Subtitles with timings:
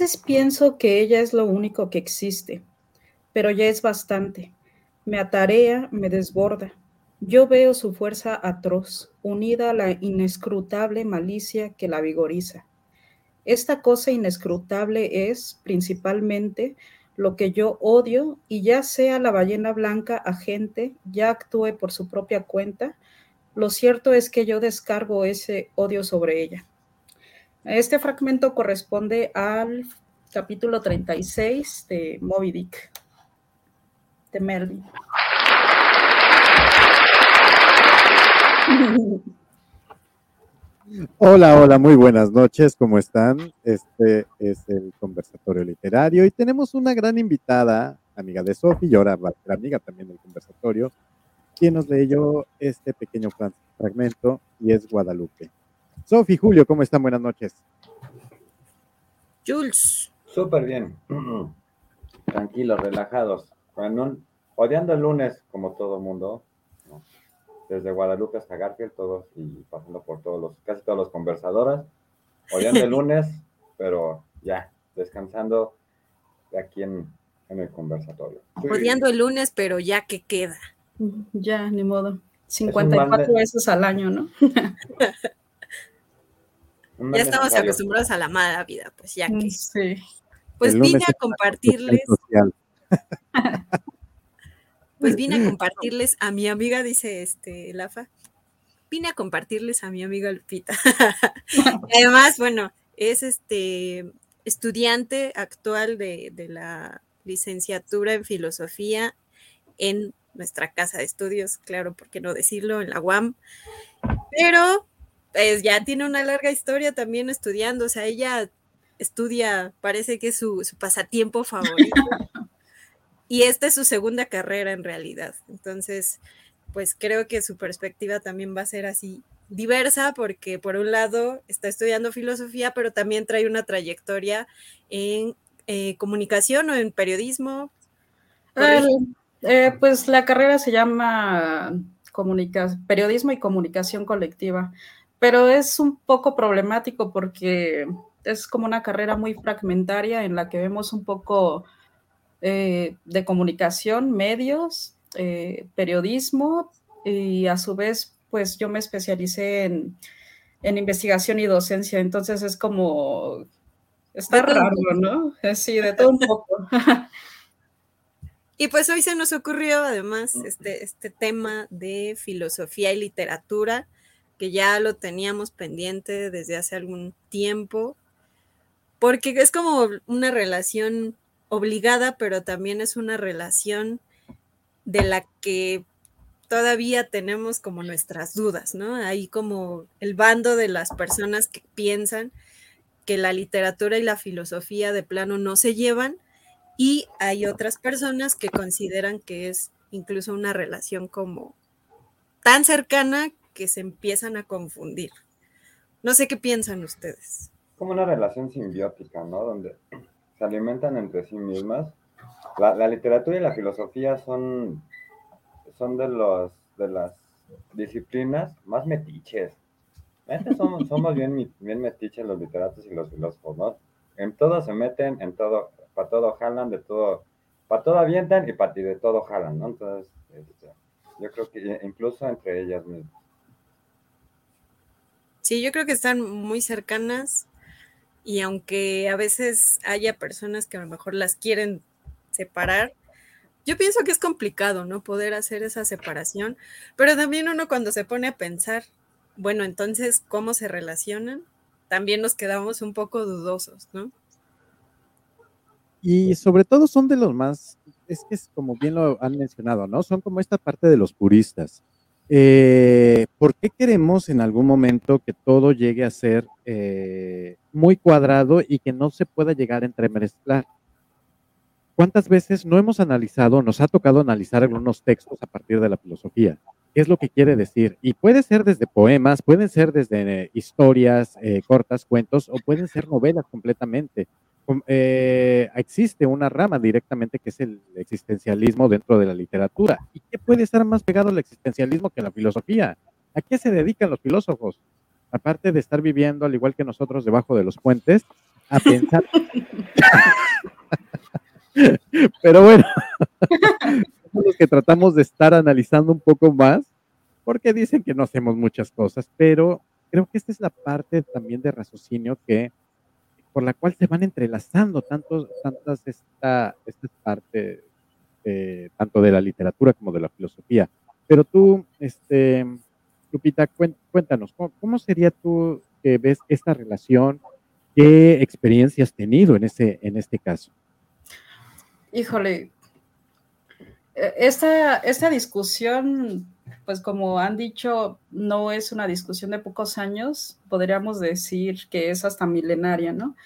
[0.00, 2.62] Veces pienso que ella es lo único que existe,
[3.32, 4.52] pero ya es bastante.
[5.04, 6.72] Me atarea, me desborda.
[7.18, 12.64] Yo veo su fuerza atroz, unida a la inescrutable malicia que la vigoriza.
[13.44, 16.76] Esta cosa inescrutable es, principalmente,
[17.16, 22.08] lo que yo odio, y ya sea la ballena blanca agente, ya actúe por su
[22.08, 22.96] propia cuenta,
[23.56, 26.66] lo cierto es que yo descargo ese odio sobre ella.
[27.68, 29.84] Este fragmento corresponde al
[30.32, 32.90] capítulo 36 de Moby Dick,
[34.32, 34.82] de Merlin.
[41.18, 43.52] Hola, hola, muy buenas noches, ¿cómo están?
[43.62, 49.14] Este es el conversatorio literario y tenemos una gran invitada, amiga de Sofi y ahora
[49.14, 50.90] va a ser amiga también del conversatorio,
[51.54, 53.28] quien nos leyó este pequeño
[53.76, 55.50] fragmento y es Guadalupe.
[56.04, 57.02] Sofi, Julio, ¿cómo están?
[57.02, 57.54] Buenas noches.
[59.46, 60.12] Jules.
[60.26, 60.96] Súper bien.
[62.24, 63.52] Tranquilos, relajados.
[64.56, 66.42] odiando el lunes, como todo mundo,
[67.68, 71.80] desde Guadalupe hasta Garfield, todos y pasando por todos los, casi todos los conversadores.
[72.52, 73.26] Odiando el lunes,
[73.76, 75.74] pero ya, descansando
[76.50, 77.06] de aquí en,
[77.48, 78.40] el conversatorio.
[78.56, 80.56] Odiando el lunes, pero ya que queda.
[81.32, 82.18] Ya, ni modo.
[82.48, 84.28] 54 veces al año, ¿no?
[86.98, 89.50] ya estamos acostumbrados a la mala vida, pues ya que.
[89.50, 89.96] Sí.
[90.58, 92.00] Pues vine a compartirles.
[94.98, 98.08] pues vine a compartirles a mi amiga, dice este Lafa.
[98.90, 100.74] Vine a compartirles a mi amiga Lupita.
[101.94, 104.10] Además, bueno, es este
[104.44, 109.14] estudiante actual de, de la licenciatura en filosofía
[109.76, 113.34] en nuestra casa de estudios, claro, por qué no decirlo, en la UAM.
[114.36, 114.86] Pero
[115.32, 118.50] pues ya tiene una larga historia también estudiando, o sea, ella
[118.98, 122.00] estudia, parece que es su, pasatiempo favorito.
[123.28, 125.34] y esta es su segunda carrera en realidad.
[125.48, 126.20] Entonces,
[126.72, 131.42] pues creo que su perspectiva también va a ser así diversa porque por un lado
[131.48, 134.46] está estudiando filosofía, pero también trae una trayectoria
[134.90, 135.34] en
[135.66, 137.70] eh, comunicación o en periodismo.
[139.42, 141.72] Eh, pues la carrera se llama
[142.86, 144.72] periodismo y comunicación colectiva
[145.18, 147.86] pero es un poco problemático porque
[148.24, 151.64] es como una carrera muy fragmentaria en la que vemos un poco
[152.40, 156.70] eh, de comunicación, medios, eh, periodismo
[157.04, 159.96] y a su vez, pues yo me especialicé en,
[160.62, 163.44] investigación y docencia, entonces es como,
[164.12, 165.32] está raro, ¿no?
[165.42, 166.68] Eh, sí, de todo un poco.
[168.60, 173.86] Y pues hoy se nos ocurrió además este, este tema de filosofía y literatura
[174.38, 177.96] que ya lo teníamos pendiente desde hace algún tiempo,
[178.98, 181.16] porque es como una relación
[181.48, 184.00] obligada, pero también es una relación
[184.84, 185.84] de la que
[186.48, 188.94] todavía tenemos como nuestras dudas, ¿no?
[188.94, 192.32] Hay como el bando de las personas que piensan
[193.04, 196.16] que la literatura y la filosofía de plano no se llevan
[196.76, 201.54] y hay otras personas que consideran que es incluso una relación como
[202.42, 205.10] tan cercana que se empiezan a confundir.
[206.04, 207.50] No sé qué piensan ustedes.
[207.76, 209.42] Como una relación simbiótica, ¿no?
[209.42, 209.74] Donde
[210.38, 211.88] se alimentan entre sí mismas.
[212.56, 214.80] La, literatura y la filosofía son,
[215.76, 217.14] son de, los, de las
[217.72, 219.52] disciplinas más metiches.
[220.56, 223.76] Somos, somos bien, bien metiches los literatos y los filósofos, ¿no?
[224.16, 227.24] En todo se meten, en todo, para todo jalan, de todo,
[227.66, 229.66] para todo avientan y para de todo jalan, ¿no?
[229.66, 230.68] Entonces, este,
[231.18, 233.18] yo creo que incluso entre ellas mismas.
[235.48, 237.46] Sí, yo creo que están muy cercanas
[238.22, 241.80] y aunque a veces haya personas que a lo mejor las quieren
[242.32, 242.92] separar,
[243.64, 245.02] yo pienso que es complicado, ¿no?
[245.02, 246.58] Poder hacer esa separación,
[246.96, 248.84] pero también uno cuando se pone a pensar,
[249.38, 251.44] bueno, entonces, ¿cómo se relacionan?
[251.88, 254.12] También nos quedamos un poco dudosos, ¿no?
[256.02, 259.86] Y sobre todo son de los más, es que es como bien lo han mencionado,
[259.86, 260.02] ¿no?
[260.02, 261.82] Son como esta parte de los puristas
[262.28, 268.60] eh, ¿Por qué queremos en algún momento que todo llegue a ser eh, muy cuadrado
[268.66, 270.66] y que no se pueda llegar a entremezclar?
[271.96, 275.96] ¿Cuántas veces no hemos analizado, nos ha tocado analizar algunos textos a partir de la
[275.96, 276.58] filosofía?
[276.94, 277.98] ¿Qué es lo que quiere decir?
[278.02, 281.36] Y puede ser desde poemas, pueden ser desde eh, historias
[281.66, 284.28] cortas, cuentos, o pueden ser novelas completamente.
[284.86, 289.98] Eh, existe una rama directamente que es el existencialismo dentro de la literatura.
[290.12, 292.98] ¿Y qué puede estar más pegado al existencialismo que la filosofía?
[293.34, 294.78] ¿A qué se dedican los filósofos?
[295.30, 298.24] Aparte de estar viviendo, al igual que nosotros, debajo de los puentes,
[298.68, 299.24] a pensar.
[302.42, 302.84] Pero bueno,
[304.22, 306.84] somos los que tratamos de estar analizando un poco más,
[307.44, 309.80] porque dicen que no hacemos muchas cosas, pero
[310.10, 312.72] creo que esta es la parte también de raciocinio que
[313.52, 317.82] por la cual se van entrelazando tantos, tantas esta, esta parte,
[318.96, 320.88] tanto de la literatura como de la filosofía.
[321.26, 322.64] Pero tú, este,
[323.30, 323.68] Lupita,
[324.10, 327.40] cuéntanos, ¿cómo, sería tú que ves esta relación?
[327.94, 330.72] ¿Qué experiencia has tenido en, ese, en este caso?
[332.12, 332.70] Híjole,
[334.36, 336.46] esta, esta discusión,
[336.84, 342.24] pues como han dicho, no es una discusión de pocos años, podríamos decir que es
[342.24, 343.36] hasta milenaria, ¿no?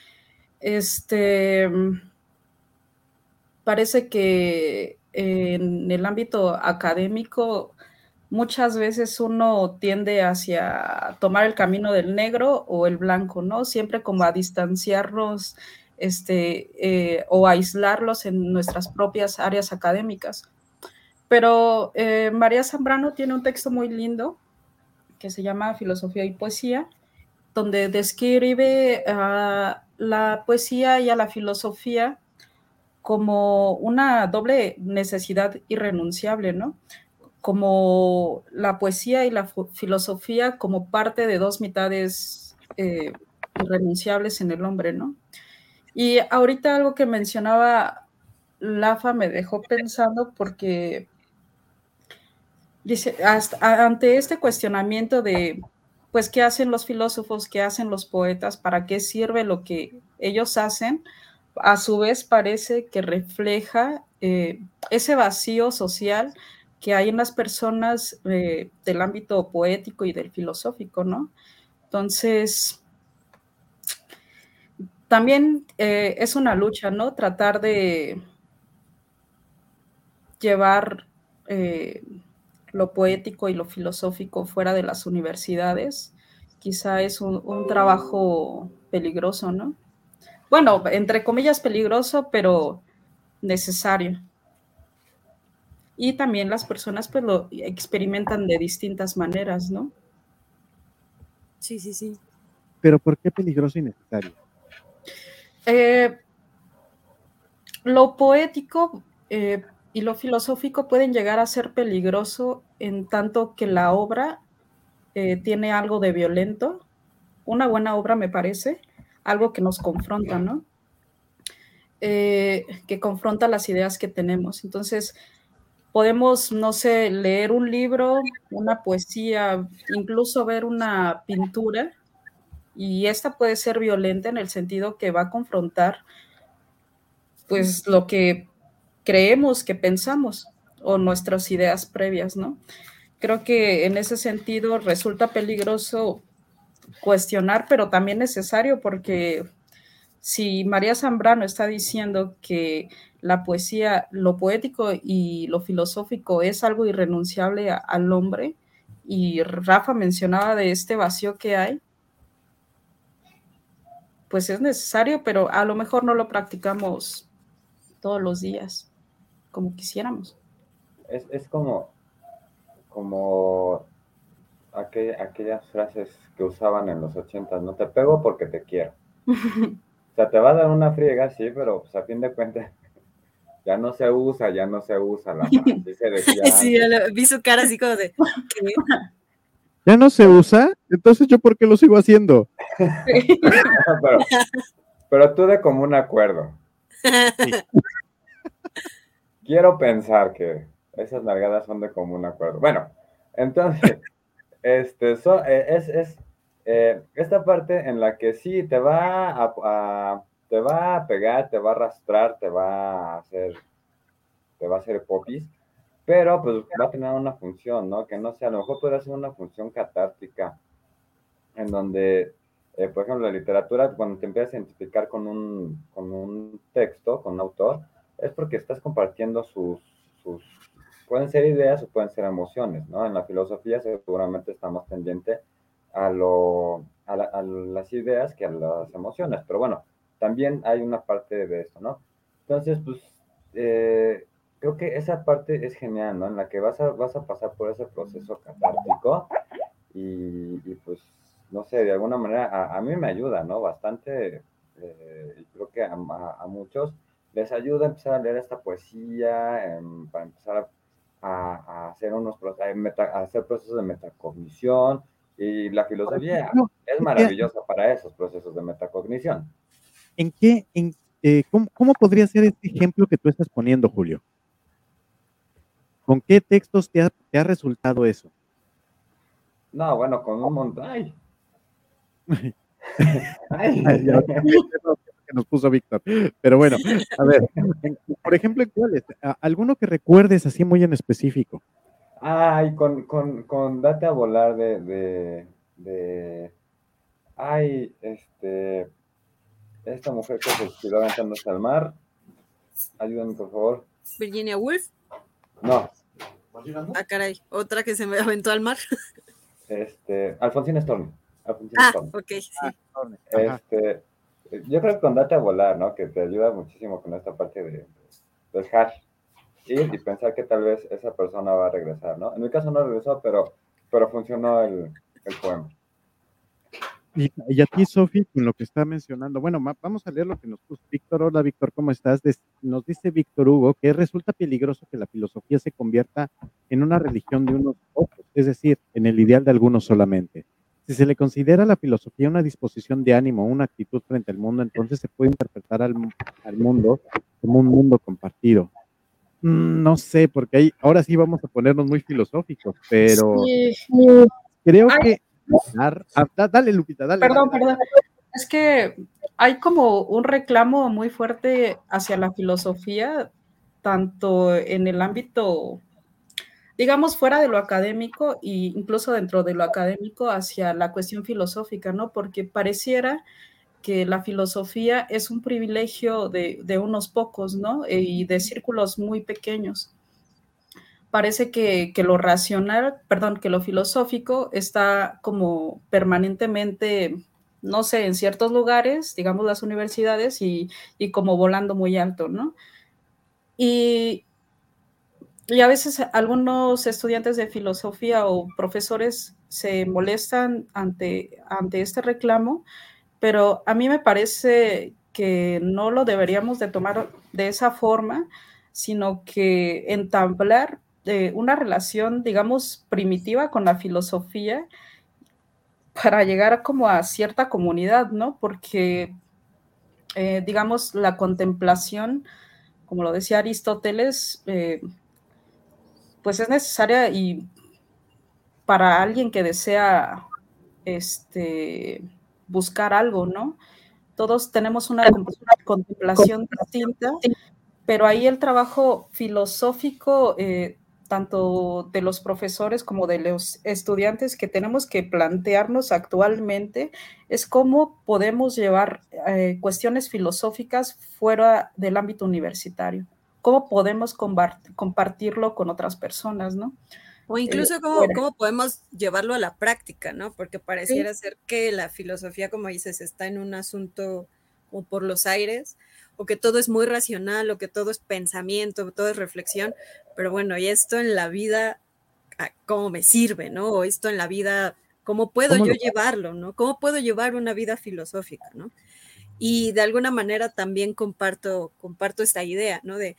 [0.60, 1.68] Este,
[3.64, 7.74] parece que en el ámbito académico
[8.30, 13.64] muchas veces uno tiende hacia tomar el camino del negro o el blanco, ¿no?
[13.64, 15.56] Siempre como a distanciarnos
[15.98, 20.48] este, eh, o aislarlos en nuestras propias áreas académicas.
[21.32, 24.36] Pero eh, María Zambrano tiene un texto muy lindo
[25.18, 26.90] que se llama Filosofía y Poesía,
[27.54, 32.18] donde describe a la poesía y a la filosofía
[33.00, 36.76] como una doble necesidad irrenunciable, ¿no?
[37.40, 43.14] como la poesía y la filosofía como parte de dos mitades eh,
[43.58, 45.14] irrenunciables en el hombre, ¿no?
[45.94, 48.06] Y ahorita algo que mencionaba
[48.60, 51.08] Lafa me dejó pensando porque
[52.84, 53.16] dice,
[53.60, 55.62] ante este cuestionamiento de,
[56.10, 57.48] pues, ¿qué hacen los filósofos?
[57.48, 58.56] ¿Qué hacen los poetas?
[58.56, 61.04] ¿Para qué sirve lo que ellos hacen?
[61.56, 66.34] A su vez parece que refleja eh, ese vacío social
[66.80, 71.30] que hay en las personas eh, del ámbito poético y del filosófico, ¿no?
[71.84, 72.82] Entonces,
[75.08, 77.14] también eh, es una lucha, ¿no?
[77.14, 78.20] Tratar de
[80.40, 81.06] llevar
[82.72, 86.14] lo poético y lo filosófico fuera de las universidades.
[86.58, 89.74] Quizá es un trabajo peligroso, ¿no?
[90.50, 92.82] Bueno, entre comillas peligroso, pero
[93.40, 94.20] necesario
[95.96, 99.92] y también las personas pues lo experimentan de distintas maneras, ¿no?
[101.58, 102.18] Sí, sí, sí.
[102.80, 104.32] Pero ¿por qué peligroso y necesario?
[105.64, 106.18] Eh,
[107.84, 113.92] lo poético eh, y lo filosófico pueden llegar a ser peligroso en tanto que la
[113.92, 114.40] obra
[115.14, 116.86] eh, tiene algo de violento.
[117.44, 118.80] Una buena obra me parece,
[119.24, 120.64] algo que nos confronta, ¿no?
[122.00, 124.64] que confronta las ideas que tenemos.
[124.64, 125.14] Entonces,
[125.92, 128.18] podemos, no sé, leer un libro,
[128.50, 131.92] una poesía, incluso ver una pintura,
[132.74, 135.98] y esta puede ser violenta en el sentido que va a confrontar
[137.48, 138.48] pues lo que
[139.04, 140.46] creemos que pensamos
[140.82, 142.58] o nuestras ideas previas, ¿no?
[143.18, 146.22] Creo que en ese sentido resulta peligroso
[147.00, 149.44] cuestionar, pero también necesario porque
[150.20, 152.88] si María Zambrano está diciendo que
[153.20, 158.56] la poesía, lo poético y lo filosófico es algo irrenunciable al hombre.
[159.04, 161.80] Y Rafa mencionaba de este vacío que hay.
[164.28, 167.28] Pues es necesario, pero a lo mejor no lo practicamos
[168.00, 168.91] todos los días
[169.52, 170.36] como quisiéramos.
[171.08, 171.90] Es, como,
[172.88, 173.86] como
[174.72, 178.92] aquellas frases que usaban en los ochentas, no te pego porque te quiero.
[179.26, 182.72] o sea, te va a dar una friega, sí, pero pues, a fin de cuentas
[183.66, 185.48] ya no se usa, ya no se usa la
[186.58, 186.76] Sí,
[187.12, 188.12] vi su cara así como de.
[189.84, 190.72] ¿Ya no se usa?
[190.88, 192.48] Entonces, ¿yo por qué lo sigo haciendo?
[195.10, 196.52] pero, tú de común acuerdo.
[199.52, 202.58] Quiero pensar que esas nalgadas son de común acuerdo.
[202.58, 202.88] Bueno,
[203.34, 204.00] entonces,
[204.62, 206.18] este, eh, es, es
[206.64, 211.58] eh, esta parte en la que sí te va a te va a pegar, te
[211.58, 213.52] va a arrastrar, te va a hacer,
[214.58, 215.44] te va a hacer popis,
[216.06, 218.06] pero pues va a tener una función, ¿no?
[218.06, 220.58] Que no sé, a lo mejor podría ser una función catártica,
[221.56, 222.34] en donde,
[222.78, 227.22] eh, por ejemplo, la literatura, cuando te empiezas a identificar con un, con un texto,
[227.22, 227.91] con un autor,
[228.22, 229.80] es porque estás compartiendo sus,
[230.22, 230.42] sus,
[231.08, 233.04] pueden ser ideas o pueden ser emociones, ¿no?
[233.04, 235.40] En la filosofía seguramente está más pendiente
[235.92, 239.84] a, lo, a las ideas que a las emociones, pero bueno,
[240.18, 242.00] también hay una parte de eso, ¿no?
[242.42, 242.98] Entonces, pues,
[243.54, 244.24] eh,
[244.60, 246.28] creo que esa parte es genial, ¿no?
[246.28, 249.28] En la que vas a, vas a pasar por ese proceso catártico
[249.92, 251.00] y, pues,
[251.50, 253.60] no sé, de alguna manera a, mí me ayuda, ¿no?
[253.60, 254.42] Bastante
[254.80, 255.96] eh, creo que a,
[256.46, 256.94] muchos
[257.32, 260.68] les ayuda a empezar a leer esta poesía, em, para empezar
[261.20, 265.02] a, hacer unos a hacer procesos de metacognición,
[265.36, 266.50] y la filosofía
[266.86, 269.48] es maravillosa para esos procesos de metacognición.
[270.16, 274.22] ¿En qué, en, eh, cómo, podría ser este ejemplo que tú estás poniendo, Julio?
[276.04, 278.30] ¿Con qué textos te ha, te ha resultado eso?
[279.72, 280.84] No, bueno, con un montón.
[280.84, 281.14] Ay.
[285.26, 286.02] Que nos puso Víctor.
[286.40, 286.76] Pero bueno,
[287.18, 287.42] a ver,
[288.22, 289.04] por ejemplo, ¿cuáles?
[289.40, 291.62] ¿Alguno que recuerdes así muy en específico?
[292.20, 296.52] Ay, con, con, con Date a volar de, de, de,
[297.36, 298.88] Ay, este.
[299.84, 301.92] Esta mujer que se estiró aventándose al mar.
[302.98, 303.84] Ayúdenme, por favor.
[304.18, 304.86] Virginia Woolf.
[305.60, 305.90] No.
[306.94, 307.40] Ah, caray.
[307.48, 308.76] Otra que se me aventó al mar.
[309.68, 311.10] Este, Alfonsina Storm.
[311.46, 312.50] ah, ok, sí.
[312.62, 314.02] Ah, este,
[314.68, 315.94] yo creo que con Date a volar, ¿no?
[315.94, 317.86] Que te ayuda muchísimo con esta parte de,
[318.52, 318.94] del hash.
[319.66, 322.34] Y pensar que tal vez esa persona va a regresar, ¿no?
[322.34, 323.54] En mi caso no regresó, pero,
[323.90, 324.92] pero funcionó el,
[325.24, 325.68] el poema.
[327.14, 330.46] Y, a ti, Sofi, con lo que está mencionando, bueno, vamos a leer lo que
[330.46, 331.22] nos puso Víctor.
[331.22, 332.22] Hola, Víctor, ¿cómo estás?
[332.62, 336.30] nos dice Víctor Hugo que resulta peligroso que la filosofía se convierta
[336.70, 340.46] en una religión de unos pocos, es decir, en el ideal de algunos solamente.
[340.86, 344.38] Si se le considera a la filosofía una disposición de ánimo, una actitud frente al
[344.38, 345.94] mundo, entonces se puede interpretar al,
[346.56, 347.00] mundo
[347.40, 348.70] como un mundo compartido.
[349.42, 353.36] Mm, no sé, porque ahí, ahora sí vamos a ponernos muy filosóficos, pero
[354.64, 355.20] creo que
[355.78, 357.20] Ah, dale, Lupita, dale.
[357.20, 357.78] Perdón, perdón.
[358.32, 358.96] Es que
[359.36, 363.30] hay como un reclamo muy fuerte hacia la filosofía,
[363.82, 365.80] tanto en el ámbito,
[366.82, 371.92] digamos, fuera de lo académico e incluso dentro de lo académico hacia la cuestión filosófica,
[371.92, 372.12] ¿no?
[372.12, 373.24] Porque pareciera
[373.82, 377.84] que la filosofía es un privilegio de, de unos pocos, ¿no?
[377.88, 379.92] Y de círculos muy pequeños
[381.12, 387.14] parece que, lo racional, perdón, que lo filosófico está como permanentemente,
[387.60, 390.68] no sé, en ciertos lugares, digamos las universidades, y,
[391.12, 392.56] como volando muy alto, ¿no?
[393.56, 394.24] Y,
[395.52, 402.64] y a veces algunos estudiantes de filosofía o profesores se molestan ante, ante este reclamo,
[403.20, 408.28] pero a mí me parece que no lo deberíamos de tomar de esa forma,
[408.72, 410.78] sino que entablar
[411.34, 414.66] una relación, digamos, primitiva con la filosofía
[416.02, 418.38] para llegar como a cierta comunidad, ¿no?
[418.40, 419.14] Porque,
[420.14, 422.24] eh, digamos, la contemplación,
[422.86, 424.80] como lo decía Aristóteles, eh,
[426.22, 427.48] pues es necesaria y
[428.64, 430.26] para alguien que desea
[430.84, 432.02] este,
[432.46, 433.56] buscar algo, ¿no?
[434.14, 435.04] Todos tenemos una
[435.64, 437.10] contemplación distinta,
[437.86, 440.78] pero ahí el trabajo filosófico eh,
[441.12, 446.90] tanto de los profesores como de los estudiantes que tenemos que plantearnos actualmente
[447.28, 453.06] es cómo podemos llevar eh, cuestiones filosóficas fuera del ámbito universitario,
[453.42, 456.72] cómo podemos compartirlo con otras personas, ¿no?
[457.26, 460.32] O incluso cómo, cómo, podemos llevarlo a la práctica, ¿no?
[460.32, 464.26] Porque pareciera ser que la filosofía, como dices, está en un asunto
[464.70, 465.76] o por los aires,
[466.16, 469.74] o que todo es muy racional, o que todo es pensamiento, todo es reflexión,
[470.16, 471.80] pero bueno, y esto en la vida,
[472.66, 473.68] ¿cómo me sirve, no?
[473.70, 476.54] O esto en la vida, ¿cómo puedo yo llevarlo, no?
[476.54, 478.70] ¿Cómo puedo llevar una vida filosófica, no?
[479.44, 482.96] Y de alguna manera también comparto, comparto esta idea, ¿no?
[482.96, 483.16] De,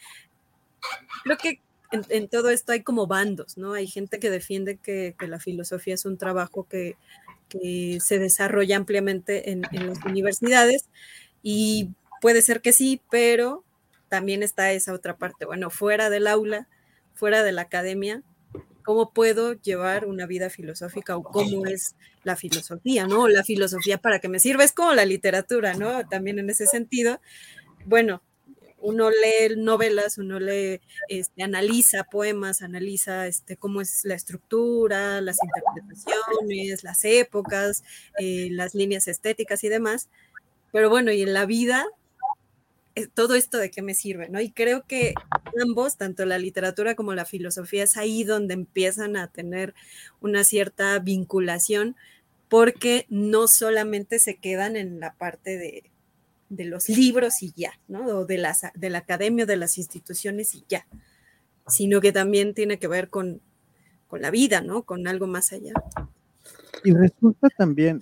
[1.26, 1.60] creo que
[1.92, 3.74] en, todo esto hay como bandos, ¿no?
[3.74, 6.96] Hay gente que defiende que, la filosofía es un trabajo que,
[8.00, 10.86] se desarrolla ampliamente en, en las universidades
[11.44, 11.90] y
[12.22, 13.66] puede ser que sí, pero
[14.08, 16.70] también está esa otra parte, bueno, fuera del aula,
[17.14, 18.24] fuera de la academia,
[18.84, 23.28] cómo puedo llevar una vida filosófica o cómo es la filosofía, ¿no?
[23.28, 26.08] La filosofía para que me sirva es como la literatura, ¿no?
[26.08, 27.20] También en ese sentido,
[27.86, 28.22] bueno,
[28.84, 35.38] uno lee novelas, uno lee, este, analiza poemas, analiza este, cómo es la estructura, las
[35.42, 37.84] interpretaciones, las épocas,
[38.20, 40.10] eh, las líneas estéticas y demás.
[40.74, 41.88] Pero bueno, y en la vida
[43.14, 44.40] todo esto de qué me sirve, ¿no?
[44.40, 45.14] Y creo que
[45.62, 49.74] ambos, tanto la literatura como la filosofía, es ahí donde empiezan a tener
[50.22, 51.96] una cierta vinculación,
[52.50, 55.90] porque no solamente se quedan en la parte de,
[56.66, 58.06] los libros y ya, ¿no?
[58.06, 60.86] O de, las, de la academia, de las instituciones y ya,
[61.68, 63.42] sino que también tiene que ver con,
[64.08, 64.84] con la vida, ¿no?
[64.84, 65.74] Con algo más allá.
[66.84, 68.02] Y resulta también,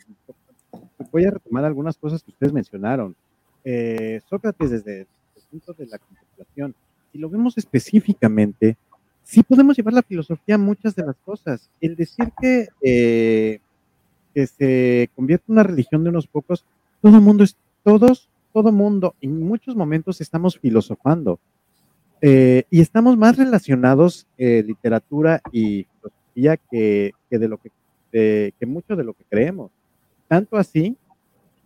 [1.12, 3.16] voy a retomar algunas cosas que ustedes mencionaron
[3.64, 5.08] eh, Sócrates desde el
[5.50, 6.76] punto de la contemplación,
[7.12, 8.78] si lo vemos específicamente,
[9.24, 11.70] sí podemos llevar la filosofía a muchas de las cosas.
[11.80, 13.60] El decir que, eh,
[14.34, 16.66] que se convierte en una religión de unos pocos,
[17.02, 21.40] todo el mundo es, todos, todo mundo, en muchos momentos estamos filosofando.
[22.24, 27.72] Eh, y estamos más relacionados literatura y filosofía que, de lo que,
[28.12, 29.72] que mucho de lo que creemos.
[30.28, 30.96] Tanto así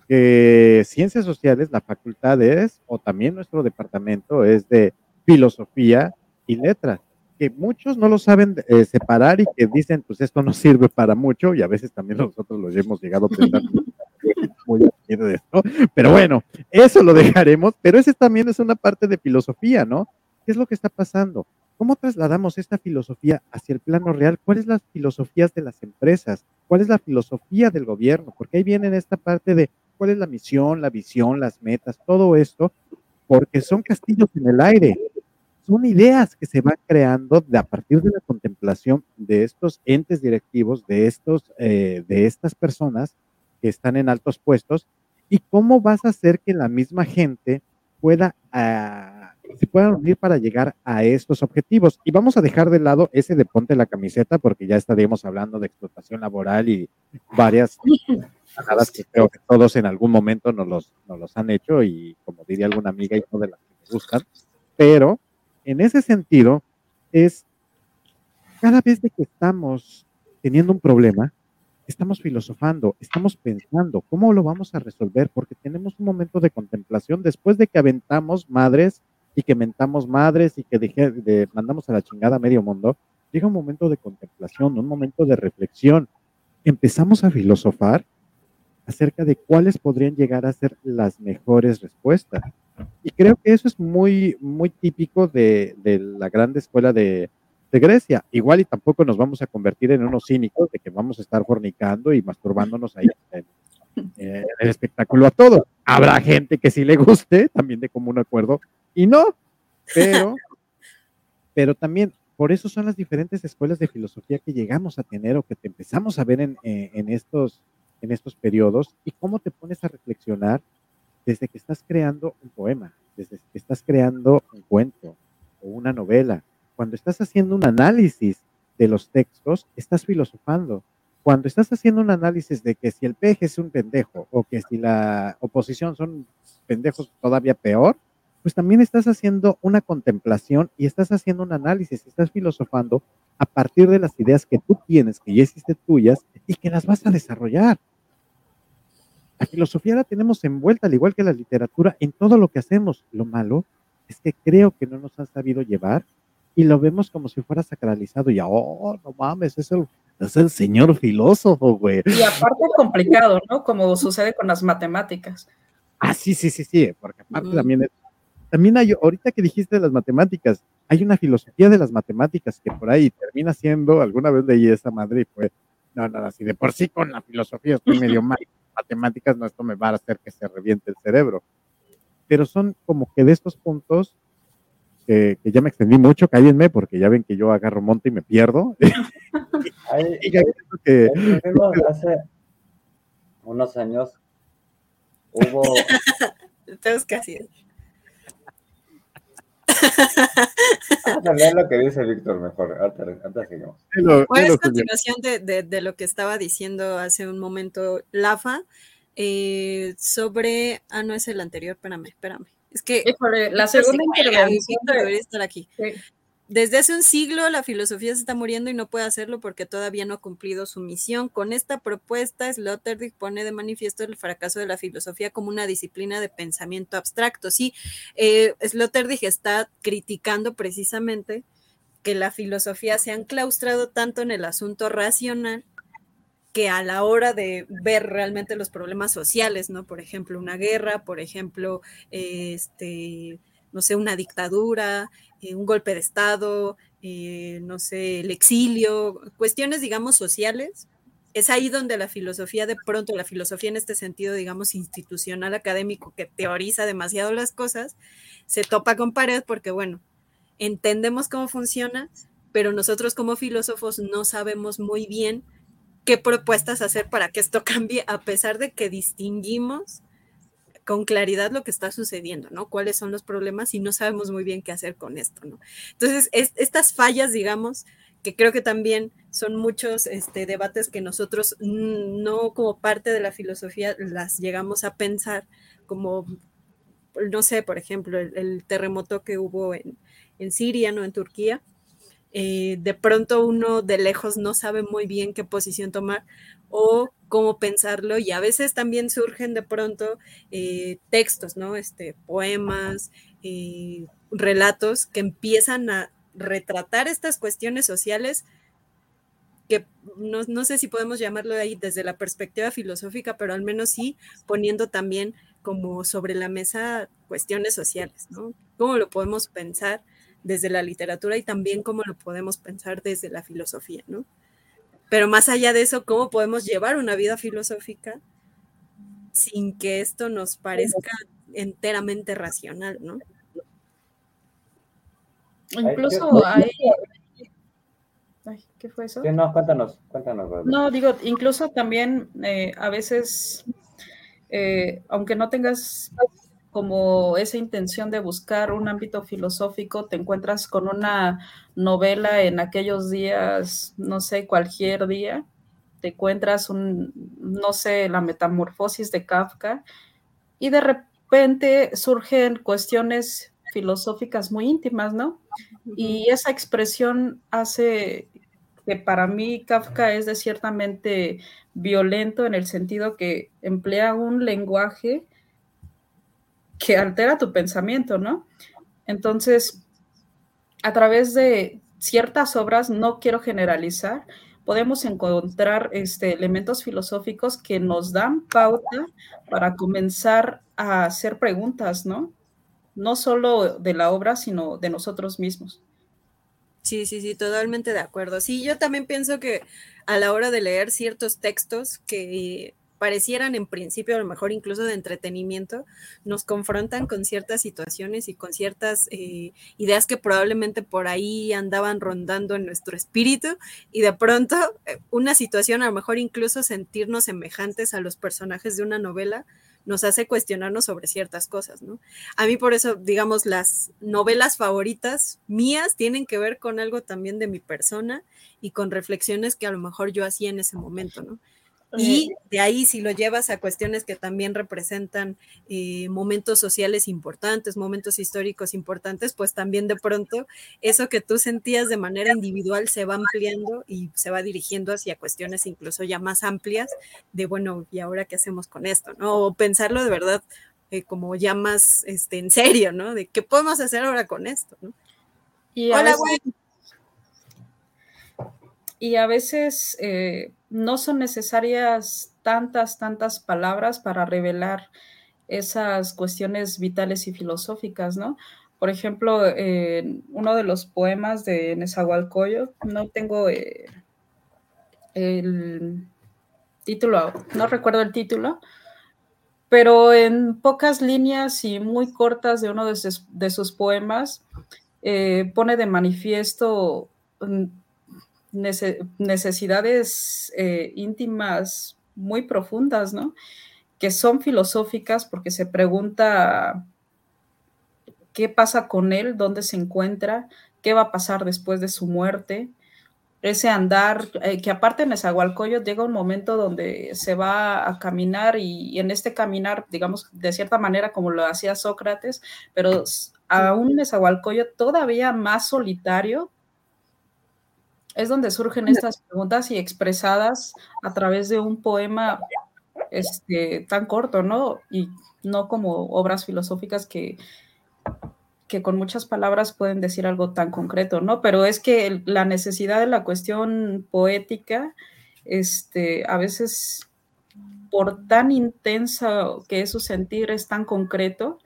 [0.07, 4.93] que ciencias sociales, la facultad es, o también nuestro departamento es de
[5.25, 6.13] filosofía
[6.47, 7.00] y letras,
[7.39, 11.15] que muchos no lo saben eh, separar y que dicen, pues esto no sirve para
[11.15, 13.62] mucho, y a veces también nosotros los hemos llegado a pensar
[14.67, 15.63] muy de esto.
[15.93, 20.09] Pero bueno, eso lo dejaremos, pero ese también es una parte de filosofía, ¿no?
[20.45, 21.45] ¿Qué es lo que está pasando?
[21.77, 24.39] ¿Cómo trasladamos esta filosofía hacia el plano real?
[24.43, 26.45] ¿Cuáles las filosofías de las empresas?
[26.67, 28.33] ¿Cuál es la filosofía del gobierno?
[28.38, 32.35] Porque ahí viene esta parte de cuál es la misión, la visión, las metas, todo
[32.35, 32.71] esto,
[33.27, 34.99] porque son castillos en el aire.
[35.65, 40.21] Son ideas que se van creando de, a partir de la contemplación de estos entes
[40.21, 43.15] directivos, de, estos, eh, de estas personas
[43.61, 44.87] que están en altos puestos,
[45.27, 47.63] y cómo vas a hacer que la misma gente
[47.99, 49.25] pueda uh,
[49.57, 51.99] se puedan unir para llegar a estos objetivos.
[52.03, 55.59] Y vamos a dejar de lado ese de ponte la camiseta, porque ya estaríamos hablando
[55.59, 56.89] de explotación laboral y
[57.35, 57.77] varias
[58.55, 62.15] cosas que creo que todos en algún momento nos los, nos los han hecho y
[62.25, 64.21] como diría alguna amiga, y no de las que me gustan.
[64.77, 65.19] Pero
[65.63, 66.63] en ese sentido,
[67.12, 67.45] es
[68.62, 70.05] cada vez de que estamos
[70.41, 71.33] teniendo un problema,
[71.88, 77.21] estamos filosofando, estamos pensando cómo lo vamos a resolver, porque tenemos un momento de contemplación
[77.24, 79.01] después de que aventamos madres
[79.35, 82.98] y que mentamos madres y que de, mandamos a la chingada a medio mundo,
[83.31, 86.07] llega un momento de contemplación, un momento de reflexión.
[86.63, 88.05] Empezamos a filosofar
[88.85, 92.43] acerca de cuáles podrían llegar a ser las mejores respuestas.
[93.03, 95.75] Y creo que eso es muy, muy típico de,
[96.17, 97.29] la grande escuela de,
[97.71, 98.24] Grecia.
[98.31, 101.43] Igual y tampoco nos vamos a convertir en unos cínicos de que vamos a estar
[101.45, 103.45] fornicando y masturbándonos ahí en,
[104.15, 105.63] en el espectáculo a todos.
[105.83, 108.61] Habrá gente que sí le guste, también de común acuerdo,
[108.93, 109.35] y no,
[109.93, 110.35] pero,
[111.53, 115.43] pero también por eso son las diferentes escuelas de filosofía que llegamos a tener o
[115.43, 117.61] que te empezamos a ver en, eh, en, estos,
[118.05, 120.61] en estos periodos y cómo te pones a reflexionar
[121.25, 125.15] desde que estás creando un poema, desde que estás creando un cuento
[125.61, 126.44] o una novela.
[126.75, 128.39] Cuando estás haciendo un análisis
[128.77, 130.83] de los textos, estás filosofando.
[131.24, 134.61] Cuando estás haciendo un análisis de que si el peje es un pendejo o que
[134.61, 136.27] si la oposición son
[136.68, 137.98] pendejos todavía peor,
[138.44, 143.01] pues también estás haciendo una contemplación y estás haciendo un análisis, estás filosofando
[143.39, 146.85] a partir de las ideas que tú tienes, que ya hiciste tuyas y que las
[146.85, 147.79] vas a desarrollar.
[149.39, 153.03] La filosofía la tenemos envuelta, al igual que la literatura, en todo lo que hacemos.
[153.11, 153.65] Lo malo
[154.07, 156.05] es que creo que no nos han sabido llevar
[156.55, 159.87] y lo vemos como si fuera sacralizado y, oh, no mames, es el,
[160.19, 162.01] es el señor filósofo, güey.
[162.05, 163.63] Y aparte complicado, ¿no?
[163.63, 165.48] Como sucede con las matemáticas.
[166.00, 167.89] Ah, sí, sí, sí, sí, porque aparte también es
[168.55, 172.71] también hay, ahorita que dijiste de las matemáticas, hay una filosofía de las matemáticas que
[172.71, 175.51] por ahí termina siendo, alguna vez leí esa madre y fue,
[175.93, 178.37] no, no, así de por sí con la filosofía estoy medio mal,
[178.75, 181.44] matemáticas no, esto me va a hacer que se reviente el cerebro.
[182.27, 184.16] Pero son como que de estos puntos
[185.05, 188.22] que, ya me extendí mucho, cállenme, porque ya ven que yo agarro monte y me
[188.22, 188.75] pierdo.
[190.83, 191.09] que,
[191.88, 192.18] hace
[193.44, 194.14] unos años
[195.31, 195.61] hubo...
[196.81, 197.38] Todos casi.
[201.05, 202.77] Vamos a leer lo que dice Víctor mejor.
[202.81, 203.75] Antes, seguimos.
[204.27, 208.63] Pues continuación de, de, lo que estaba diciendo hace un momento Lafa
[209.15, 210.81] eh, sobre.
[210.89, 212.45] Ah, no es el anterior, espérame, espérame.
[212.71, 213.03] Es que.
[213.51, 215.69] la segunda intervención debería estar aquí.
[216.48, 220.05] Desde hace un siglo la filosofía se está muriendo y no puede hacerlo porque todavía
[220.05, 221.27] no ha cumplido su misión.
[221.27, 226.22] Con esta propuesta, Sloterdijk pone de manifiesto el fracaso de la filosofía como una disciplina
[226.22, 227.50] de pensamiento abstracto.
[227.50, 227.74] Sí,
[228.16, 231.44] eh, Sloterdijk está criticando precisamente
[232.03, 235.66] que la filosofía se ha enclaustrado tanto en el asunto racional
[236.53, 239.86] que a la hora de ver realmente los problemas sociales, ¿no?
[239.86, 241.81] Por ejemplo, una guerra, por ejemplo,
[242.12, 243.40] este
[243.75, 245.12] no sé, una dictadura,
[245.46, 250.88] eh, un golpe de Estado, eh, no sé, el exilio, cuestiones, digamos, sociales.
[251.34, 256.14] Es ahí donde la filosofía, de pronto, la filosofía en este sentido, digamos, institucional, académico,
[256.16, 257.96] que teoriza demasiado las cosas,
[258.46, 260.01] se topa con pared porque, bueno,
[260.60, 262.10] entendemos cómo funciona,
[262.51, 265.44] pero nosotros como filósofos no sabemos muy bien
[266.05, 270.01] qué propuestas hacer para que esto cambie, a pesar de que distinguimos
[270.85, 272.69] con claridad lo que está sucediendo, ¿no?
[272.69, 275.59] Cuáles son los problemas y no sabemos muy bien qué hacer con esto, ¿no?
[275.93, 277.85] Entonces, estas fallas, digamos,
[278.21, 283.31] que creo que también son muchos este, debates que nosotros no como parte de la
[283.31, 285.48] filosofía las llegamos a pensar
[285.85, 286.25] como,
[287.29, 289.98] no sé, por ejemplo, el, terremoto que hubo en,
[290.51, 291.03] Siria, ¿no?
[291.03, 291.61] En Turquía,
[292.31, 296.25] eh, de pronto uno de lejos no sabe muy bien qué posición tomar
[296.77, 300.20] o cómo pensarlo y a veces también surgen de pronto
[300.51, 301.77] eh, textos, ¿no?
[301.77, 303.11] Este, poemas,
[303.44, 308.44] eh, relatos que empiezan a retratar estas cuestiones sociales
[309.70, 309.85] que
[310.18, 314.18] no, no, sé si podemos llamarlo ahí desde la perspectiva filosófica, pero al menos sí
[314.46, 318.53] poniendo también como sobre la mesa cuestiones sociales, ¿no?
[318.77, 320.03] ¿Cómo lo podemos pensar?
[320.46, 324.25] desde la literatura y también cómo lo podemos pensar desde la filosofía, ¿no?
[325.09, 328.20] Pero más allá de eso, ¿cómo podemos llevar una vida filosófica
[329.31, 331.11] sin que esto nos parezca
[331.53, 333.20] enteramente racional, ¿no?
[335.72, 336.70] Incluso hay...
[338.77, 339.24] ¿Qué fue eso?
[339.24, 340.65] no, cuéntanos, cuéntanos.
[340.65, 343.65] No, digo, incluso también eh, a veces,
[344.50, 346.11] eh, aunque no tengas
[346.75, 351.40] como esa intención de buscar un ámbito filosófico, te encuentras con una
[351.74, 355.46] novela en aquellos días, no sé, cualquier día,
[356.01, 359.85] te encuentras un, no sé, la metamorfosis de Kafka,
[360.59, 365.40] y de repente surgen cuestiones filosóficas muy íntimas, ¿no?
[365.96, 368.27] Y esa expresión hace
[368.85, 371.40] que para mí Kafka es de ciertamente
[371.74, 375.24] violento en el sentido que emplea un lenguaje
[376.79, 378.48] que altera tu pensamiento, ¿no?
[379.07, 379.83] Entonces,
[380.83, 384.25] a través de ciertas obras, no quiero generalizar,
[384.66, 389.05] podemos encontrar este, elementos filosóficos que nos dan pauta
[389.50, 392.33] para comenzar a hacer preguntas, ¿no?
[392.96, 395.81] No solo de la obra, sino de nosotros mismos.
[396.81, 398.42] Sí, sí, sí, totalmente de acuerdo.
[398.42, 399.61] Sí, yo también pienso que
[400.05, 404.83] a la hora de leer ciertos textos que parecieran en principio a lo mejor incluso
[404.83, 405.85] de entretenimiento,
[406.24, 412.01] nos confrontan con ciertas situaciones y con ciertas eh, ideas que probablemente por ahí andaban
[412.01, 413.59] rondando en nuestro espíritu
[413.91, 414.55] y de pronto
[414.87, 419.46] eh, una situación a lo mejor incluso sentirnos semejantes a los personajes de una novela
[419.85, 422.00] nos hace cuestionarnos sobre ciertas cosas, ¿no?
[422.37, 427.37] A mí por eso, digamos, las novelas favoritas mías tienen que ver con algo también
[427.37, 428.24] de mi persona
[428.61, 431.37] y con reflexiones que a lo mejor yo hacía en ese momento, ¿no?
[431.98, 435.37] Y de ahí, si lo llevas a cuestiones que también representan
[435.69, 440.48] eh, momentos sociales importantes, momentos históricos importantes, pues también de pronto
[440.81, 445.15] eso que tú sentías de manera individual se va ampliando y se va dirigiendo hacia
[445.15, 446.89] cuestiones incluso ya más amplias
[447.31, 449.13] de, bueno, ¿y ahora qué hacemos con esto?
[449.17, 449.37] ¿no?
[449.37, 450.43] O pensarlo de verdad
[450.91, 453.13] eh, como ya más este, en serio, ¿no?
[453.15, 454.93] De qué podemos hacer ahora con esto, ¿no?
[455.75, 456.37] Hola, güey.
[459.00, 464.90] Y a veces eh, no son necesarias tantas, tantas palabras para revelar
[465.48, 468.38] esas cuestiones vitales y filosóficas, ¿no?
[468.77, 469.42] Por ejemplo,
[470.31, 473.85] uno de los poemas de Nezahualcóyotl, no tengo eh,
[475.14, 476.05] el
[476.83, 478.59] título, no recuerdo el título,
[479.70, 484.44] pero en pocas líneas y muy cortas de uno de sus, poemas
[485.01, 487.07] eh, pone de manifiesto
[487.40, 487.66] mm,
[488.55, 493.35] necesidades eh, íntimas muy profundas, ¿no?
[494.00, 496.85] Que son filosóficas porque se pregunta
[498.33, 500.50] qué pasa con él, dónde se encuentra,
[500.81, 502.70] qué va a pasar después de su muerte,
[503.41, 508.57] ese andar, eh, que aparte en Nezahualcóyotl llega un momento donde se va a caminar
[508.57, 512.41] y, en este caminar, digamos, de cierta manera como lo hacía Sócrates,
[512.74, 513.03] pero
[513.48, 516.50] aún Nezahualcóyotl todavía más solitario,
[518.15, 520.73] es donde surgen estas preguntas y expresadas
[521.03, 522.39] a través de un poema
[523.11, 524.79] este, tan corto, ¿no?
[524.89, 525.09] Y
[525.43, 527.37] no como obras filosóficas que,
[528.67, 531.41] que con muchas palabras pueden decir algo tan concreto, ¿no?
[531.41, 534.95] Pero es que la necesidad de la cuestión poética,
[535.43, 537.09] este, a veces
[537.91, 541.59] por tan intensa que es su sentir, es tan concreto,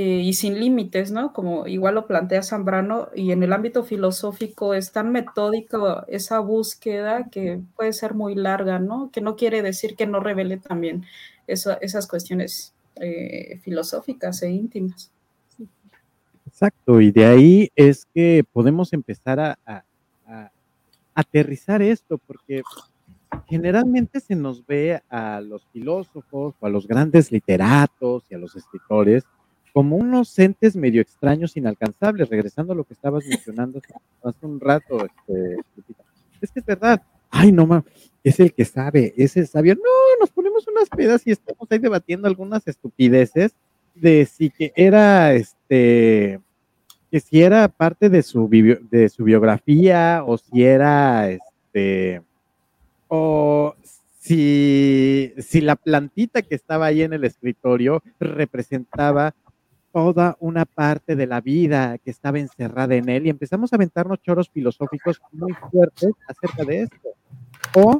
[0.00, 1.32] eh, y sin límites, ¿no?
[1.32, 7.28] Como igual lo plantea Zambrano, y en el ámbito filosófico es tan metódico esa búsqueda
[7.32, 9.10] que puede ser muy larga, ¿no?
[9.10, 11.04] Que no quiere decir que no revele también
[11.48, 15.10] esas cuestiones eh, filosóficas e íntimas.
[16.46, 19.58] Exacto, y de ahí es que podemos empezar a
[21.12, 22.62] aterrizar esto, porque
[23.48, 28.54] generalmente se nos ve a los filósofos o a los grandes literatos y a los
[28.54, 29.24] escritores
[29.72, 33.80] como unos entes medio extraños, inalcanzables, regresando a lo que estabas mencionando
[34.22, 35.06] hace un rato.
[35.06, 35.56] Este,
[36.40, 37.02] es que es verdad.
[37.30, 37.84] Ay, no, ma,
[38.24, 39.74] es el que sabe, es el sabio.
[39.74, 43.52] No, nos ponemos unas pedas y estamos ahí debatiendo algunas estupideces
[43.94, 46.40] de si que era, este,
[47.10, 52.22] que si era parte de su, de su biografía o si era, este,
[53.08, 53.74] o
[54.18, 59.34] si, si la plantita que estaba ahí en el escritorio representaba
[59.98, 64.22] toda una parte de la vida que estaba encerrada en él y empezamos a aventarnos
[64.22, 67.08] choros filosóficos muy fuertes acerca de esto.
[67.74, 67.98] O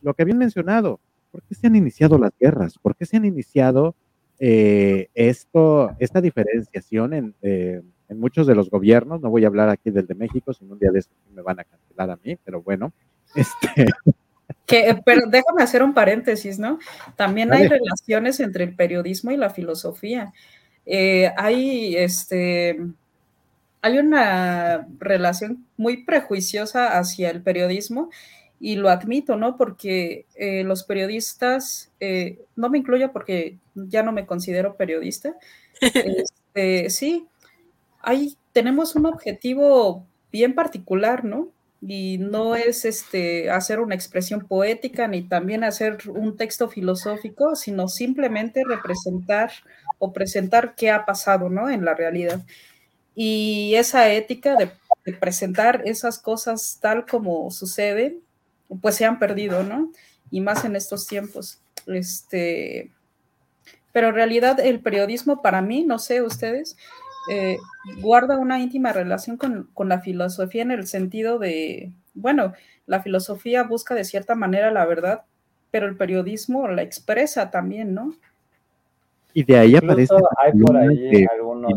[0.00, 1.00] lo que habían mencionado,
[1.32, 2.78] ¿por qué se han iniciado las guerras?
[2.78, 3.96] ¿Por qué se han iniciado
[4.38, 9.20] eh, esto, esta diferenciación en, eh, en, muchos de los gobiernos?
[9.20, 11.58] No voy a hablar aquí del de México, sino un día de esto me van
[11.58, 12.92] a cancelar a mí, pero bueno,
[13.34, 13.86] este...
[14.66, 16.78] Que, pero déjame hacer un paréntesis, ¿no?
[17.16, 20.32] También hay relaciones entre el periodismo y la filosofía.
[20.86, 22.78] Eh, hay, este,
[23.82, 28.10] hay una relación muy prejuiciosa hacia el periodismo
[28.60, 29.56] y lo admito, ¿no?
[29.56, 35.34] Porque eh, los periodistas, eh, no me incluyo porque ya no me considero periodista,
[35.80, 37.26] este, sí,
[38.00, 41.48] hay, tenemos un objetivo bien particular, ¿no?
[41.86, 47.88] Y no es este, hacer una expresión poética ni también hacer un texto filosófico, sino
[47.88, 49.50] simplemente representar
[49.98, 51.70] o presentar qué ha pasado, ¿no?
[51.70, 52.42] En la realidad.
[53.14, 54.70] Y esa ética de,
[55.20, 58.20] presentar esas cosas tal como suceden,
[58.80, 59.92] pues se han perdido, ¿no?
[60.30, 61.60] Y más en estos tiempos.
[61.86, 62.90] Este,
[63.92, 66.76] pero en realidad el periodismo para mí, no sé ustedes,
[67.30, 67.58] eh,
[68.00, 72.54] guarda una íntima relación con, con, la filosofía en el sentido de, bueno,
[72.86, 75.22] la filosofía busca de cierta manera la verdad,
[75.70, 78.14] pero el periodismo la expresa también, ¿no?
[79.34, 80.14] Y de ahí aparece.
[80.42, 81.72] Hay por ahí algunos.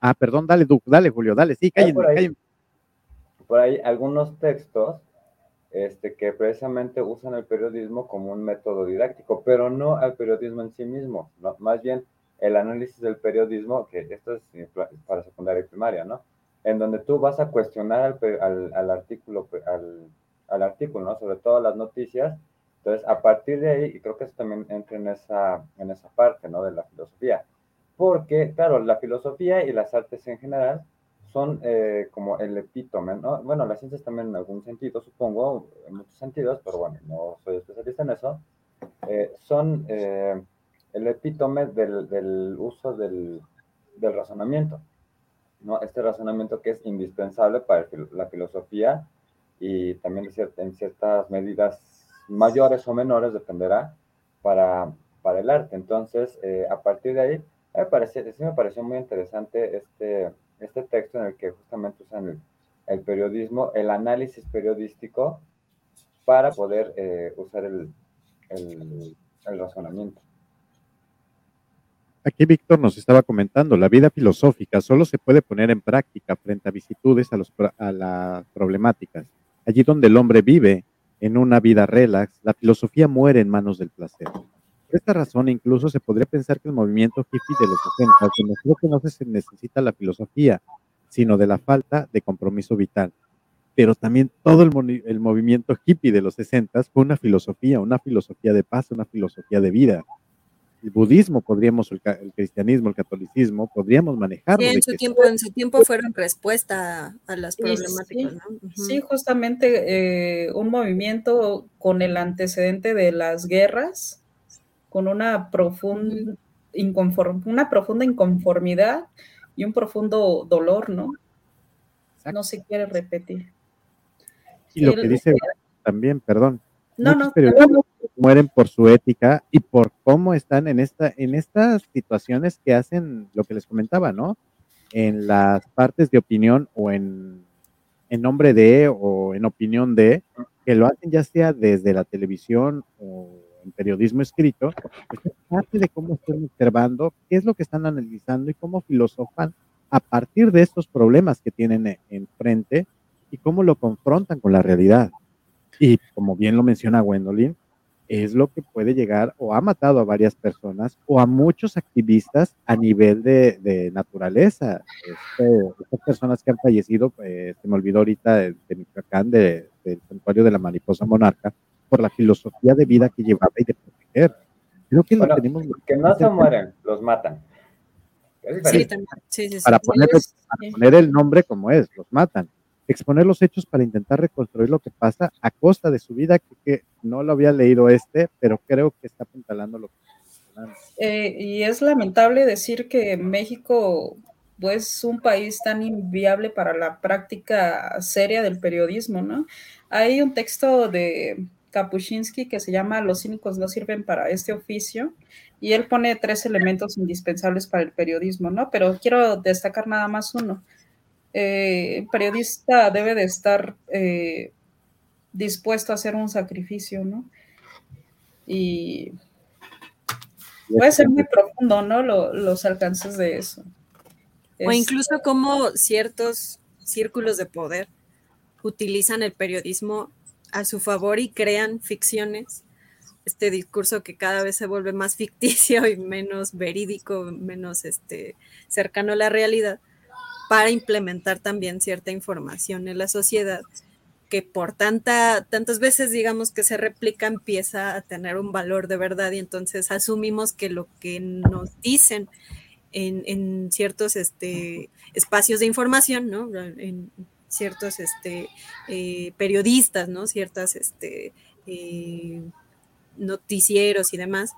[0.00, 2.36] ah, perdón, dale, dale, Julio, dale, sí, cállenme, por, ahí,
[3.46, 5.02] por ahí algunos textos
[5.70, 10.72] este, que precisamente usan el periodismo como un método didáctico, pero no al periodismo en
[10.72, 11.56] sí mismo, ¿no?
[11.58, 12.04] más bien
[12.38, 14.68] el análisis del periodismo, que esto es
[15.06, 16.22] para secundaria y primaria, ¿no?
[16.64, 20.06] En donde tú vas a cuestionar al, al, al artículo, al,
[20.46, 21.18] al, artículo, ¿no?
[21.18, 22.38] Sobre todo las noticias,
[22.78, 26.08] entonces, a partir de ahí, y creo que eso también entra en esa, en esa
[26.10, 26.62] parte, ¿no?
[26.62, 27.44] De la filosofía.
[27.96, 30.84] Porque, claro, la filosofía y las artes en general
[31.32, 33.42] son eh, como el epítome, ¿no?
[33.42, 37.56] Bueno, las ciencias también en algún sentido, supongo, en muchos sentidos, pero bueno, no soy
[37.56, 38.40] especialista en eso,
[39.08, 40.40] eh, son eh,
[40.92, 43.42] el epítome del, del uso del,
[43.96, 44.80] del, razonamiento,
[45.60, 45.82] ¿no?
[45.82, 49.06] Este razonamiento que es indispensable para la filosofía
[49.60, 51.97] y también en ciertas medidas
[52.28, 53.94] mayores o menores, dependerá,
[54.42, 55.76] para, para el arte.
[55.76, 57.42] Entonces, eh, a partir de ahí,
[57.74, 62.40] me parece, sí me pareció muy interesante este, este texto en el que justamente usan
[62.86, 65.40] el, periodismo, el análisis periodístico
[66.24, 67.92] para poder eh, usar el,
[68.50, 70.20] el, razonamiento.
[72.24, 76.68] Aquí Víctor nos estaba comentando, la vida filosófica solo se puede poner en práctica frente
[76.68, 79.24] a vicitudes a, los, a las problemáticas.
[79.64, 80.84] Allí donde el hombre vive
[81.20, 84.28] en una vida relax, la filosofía muere en manos del placer.
[84.30, 88.76] Por esta razón, incluso se podría pensar que el movimiento hippie de los 60 demostró
[88.80, 90.62] que no se necesita la filosofía,
[91.08, 93.12] sino de la falta de compromiso vital.
[93.74, 98.52] Pero también todo el, el movimiento hippie de los 60 fue una filosofía, una filosofía
[98.52, 100.04] de paz, una filosofía de vida
[100.82, 102.00] el budismo, podríamos, el,
[102.34, 104.64] cristianismo, el catolicismo, podríamos manejarlo.
[104.64, 108.34] Sí, en su, tiempo, en su tiempo fueron respuesta a las problemáticas.
[108.74, 114.22] Sí, justamente eh, un movimiento con el antecedente de las guerras,
[114.88, 116.34] con una profunda,
[117.44, 119.06] una profunda inconformidad
[119.56, 121.12] y un profundo dolor, ¿no?
[122.32, 123.52] No se quiere repetir.
[124.74, 125.34] Y lo que dice
[125.82, 126.60] también, perdón,
[126.98, 127.32] no, no,
[128.18, 133.28] mueren por su ética y por cómo están en esta, en estas situaciones que hacen
[133.34, 134.36] lo que les comentaba, ¿no?
[134.92, 137.44] En las partes de opinión o en,
[138.10, 140.22] en nombre de o en opinión de,
[140.64, 143.28] que lo hacen ya sea desde la televisión o
[143.64, 144.72] en periodismo escrito,
[145.08, 148.80] pues es parte de cómo están observando, qué es lo que están analizando y cómo
[148.82, 149.54] filosofan
[149.90, 152.86] a partir de estos problemas que tienen enfrente
[153.30, 155.10] y cómo lo confrontan con la realidad.
[155.80, 157.56] Y como bien lo menciona Gwendolyn,
[158.08, 162.56] es lo que puede llegar o ha matado a varias personas o a muchos activistas
[162.64, 164.82] a nivel de, naturaleza.
[165.06, 169.68] Este, estas personas que han fallecido, eh, se me olvidó ahorita de, Michoacán, del
[170.08, 171.52] santuario de la mariposa monarca,
[171.88, 174.36] por la filosofía de vida que llevaba y de proteger.
[174.88, 177.42] Creo que Bueno, lo tenemos Que no se mueren, los matan.
[178.64, 178.88] Sí.
[179.28, 179.58] Sí, sí, sí.
[179.62, 182.48] para poner, para poner el nombre como es, los matan.
[182.88, 186.82] Exponer los hechos para intentar reconstruir lo que pasa a costa de su vida, que,
[187.02, 190.74] no lo había leído este, pero creo que está apuntalando lo que está.
[190.96, 194.16] Eh, y es lamentable decir que México
[194.60, 199.46] pues, es un país tan inviable para la práctica seria del periodismo, ¿no?
[199.90, 205.12] Hay un texto de Kapuscinski que se llama Los cínicos no sirven para este oficio
[205.60, 208.70] y él pone tres elementos indispensables para el periodismo, ¿no?
[208.70, 210.62] Pero quiero destacar nada más uno.
[211.34, 214.52] Eh, el periodista debe de estar eh,
[215.32, 217.28] dispuesto a hacer un sacrificio, ¿no?
[218.46, 219.12] Y
[220.68, 222.02] puede ser muy profundo, ¿no?
[222.02, 223.64] Lo- los alcances de eso.
[224.60, 227.88] O incluso como ciertos círculos de poder
[228.62, 230.10] utilizan el periodismo
[230.52, 232.64] a su favor y crean ficciones.
[233.24, 238.34] Este discurso que cada vez se vuelve más ficticio y menos verídico, menos este,
[238.68, 239.80] cercano a la realidad,
[240.48, 243.62] para implementar también cierta información en la sociedad
[244.28, 248.98] que por tanta, tantas veces, digamos, que se replica, empieza a tener un valor de
[248.98, 252.28] verdad y entonces asumimos que lo que nos dicen
[252.92, 256.54] en, en ciertos este, espacios de información, ¿no?
[256.54, 257.10] En
[257.48, 258.48] ciertos este,
[258.88, 260.26] eh, periodistas, ¿no?
[260.26, 261.32] Ciertas este,
[261.66, 262.42] eh,
[263.16, 264.52] noticieros y demás,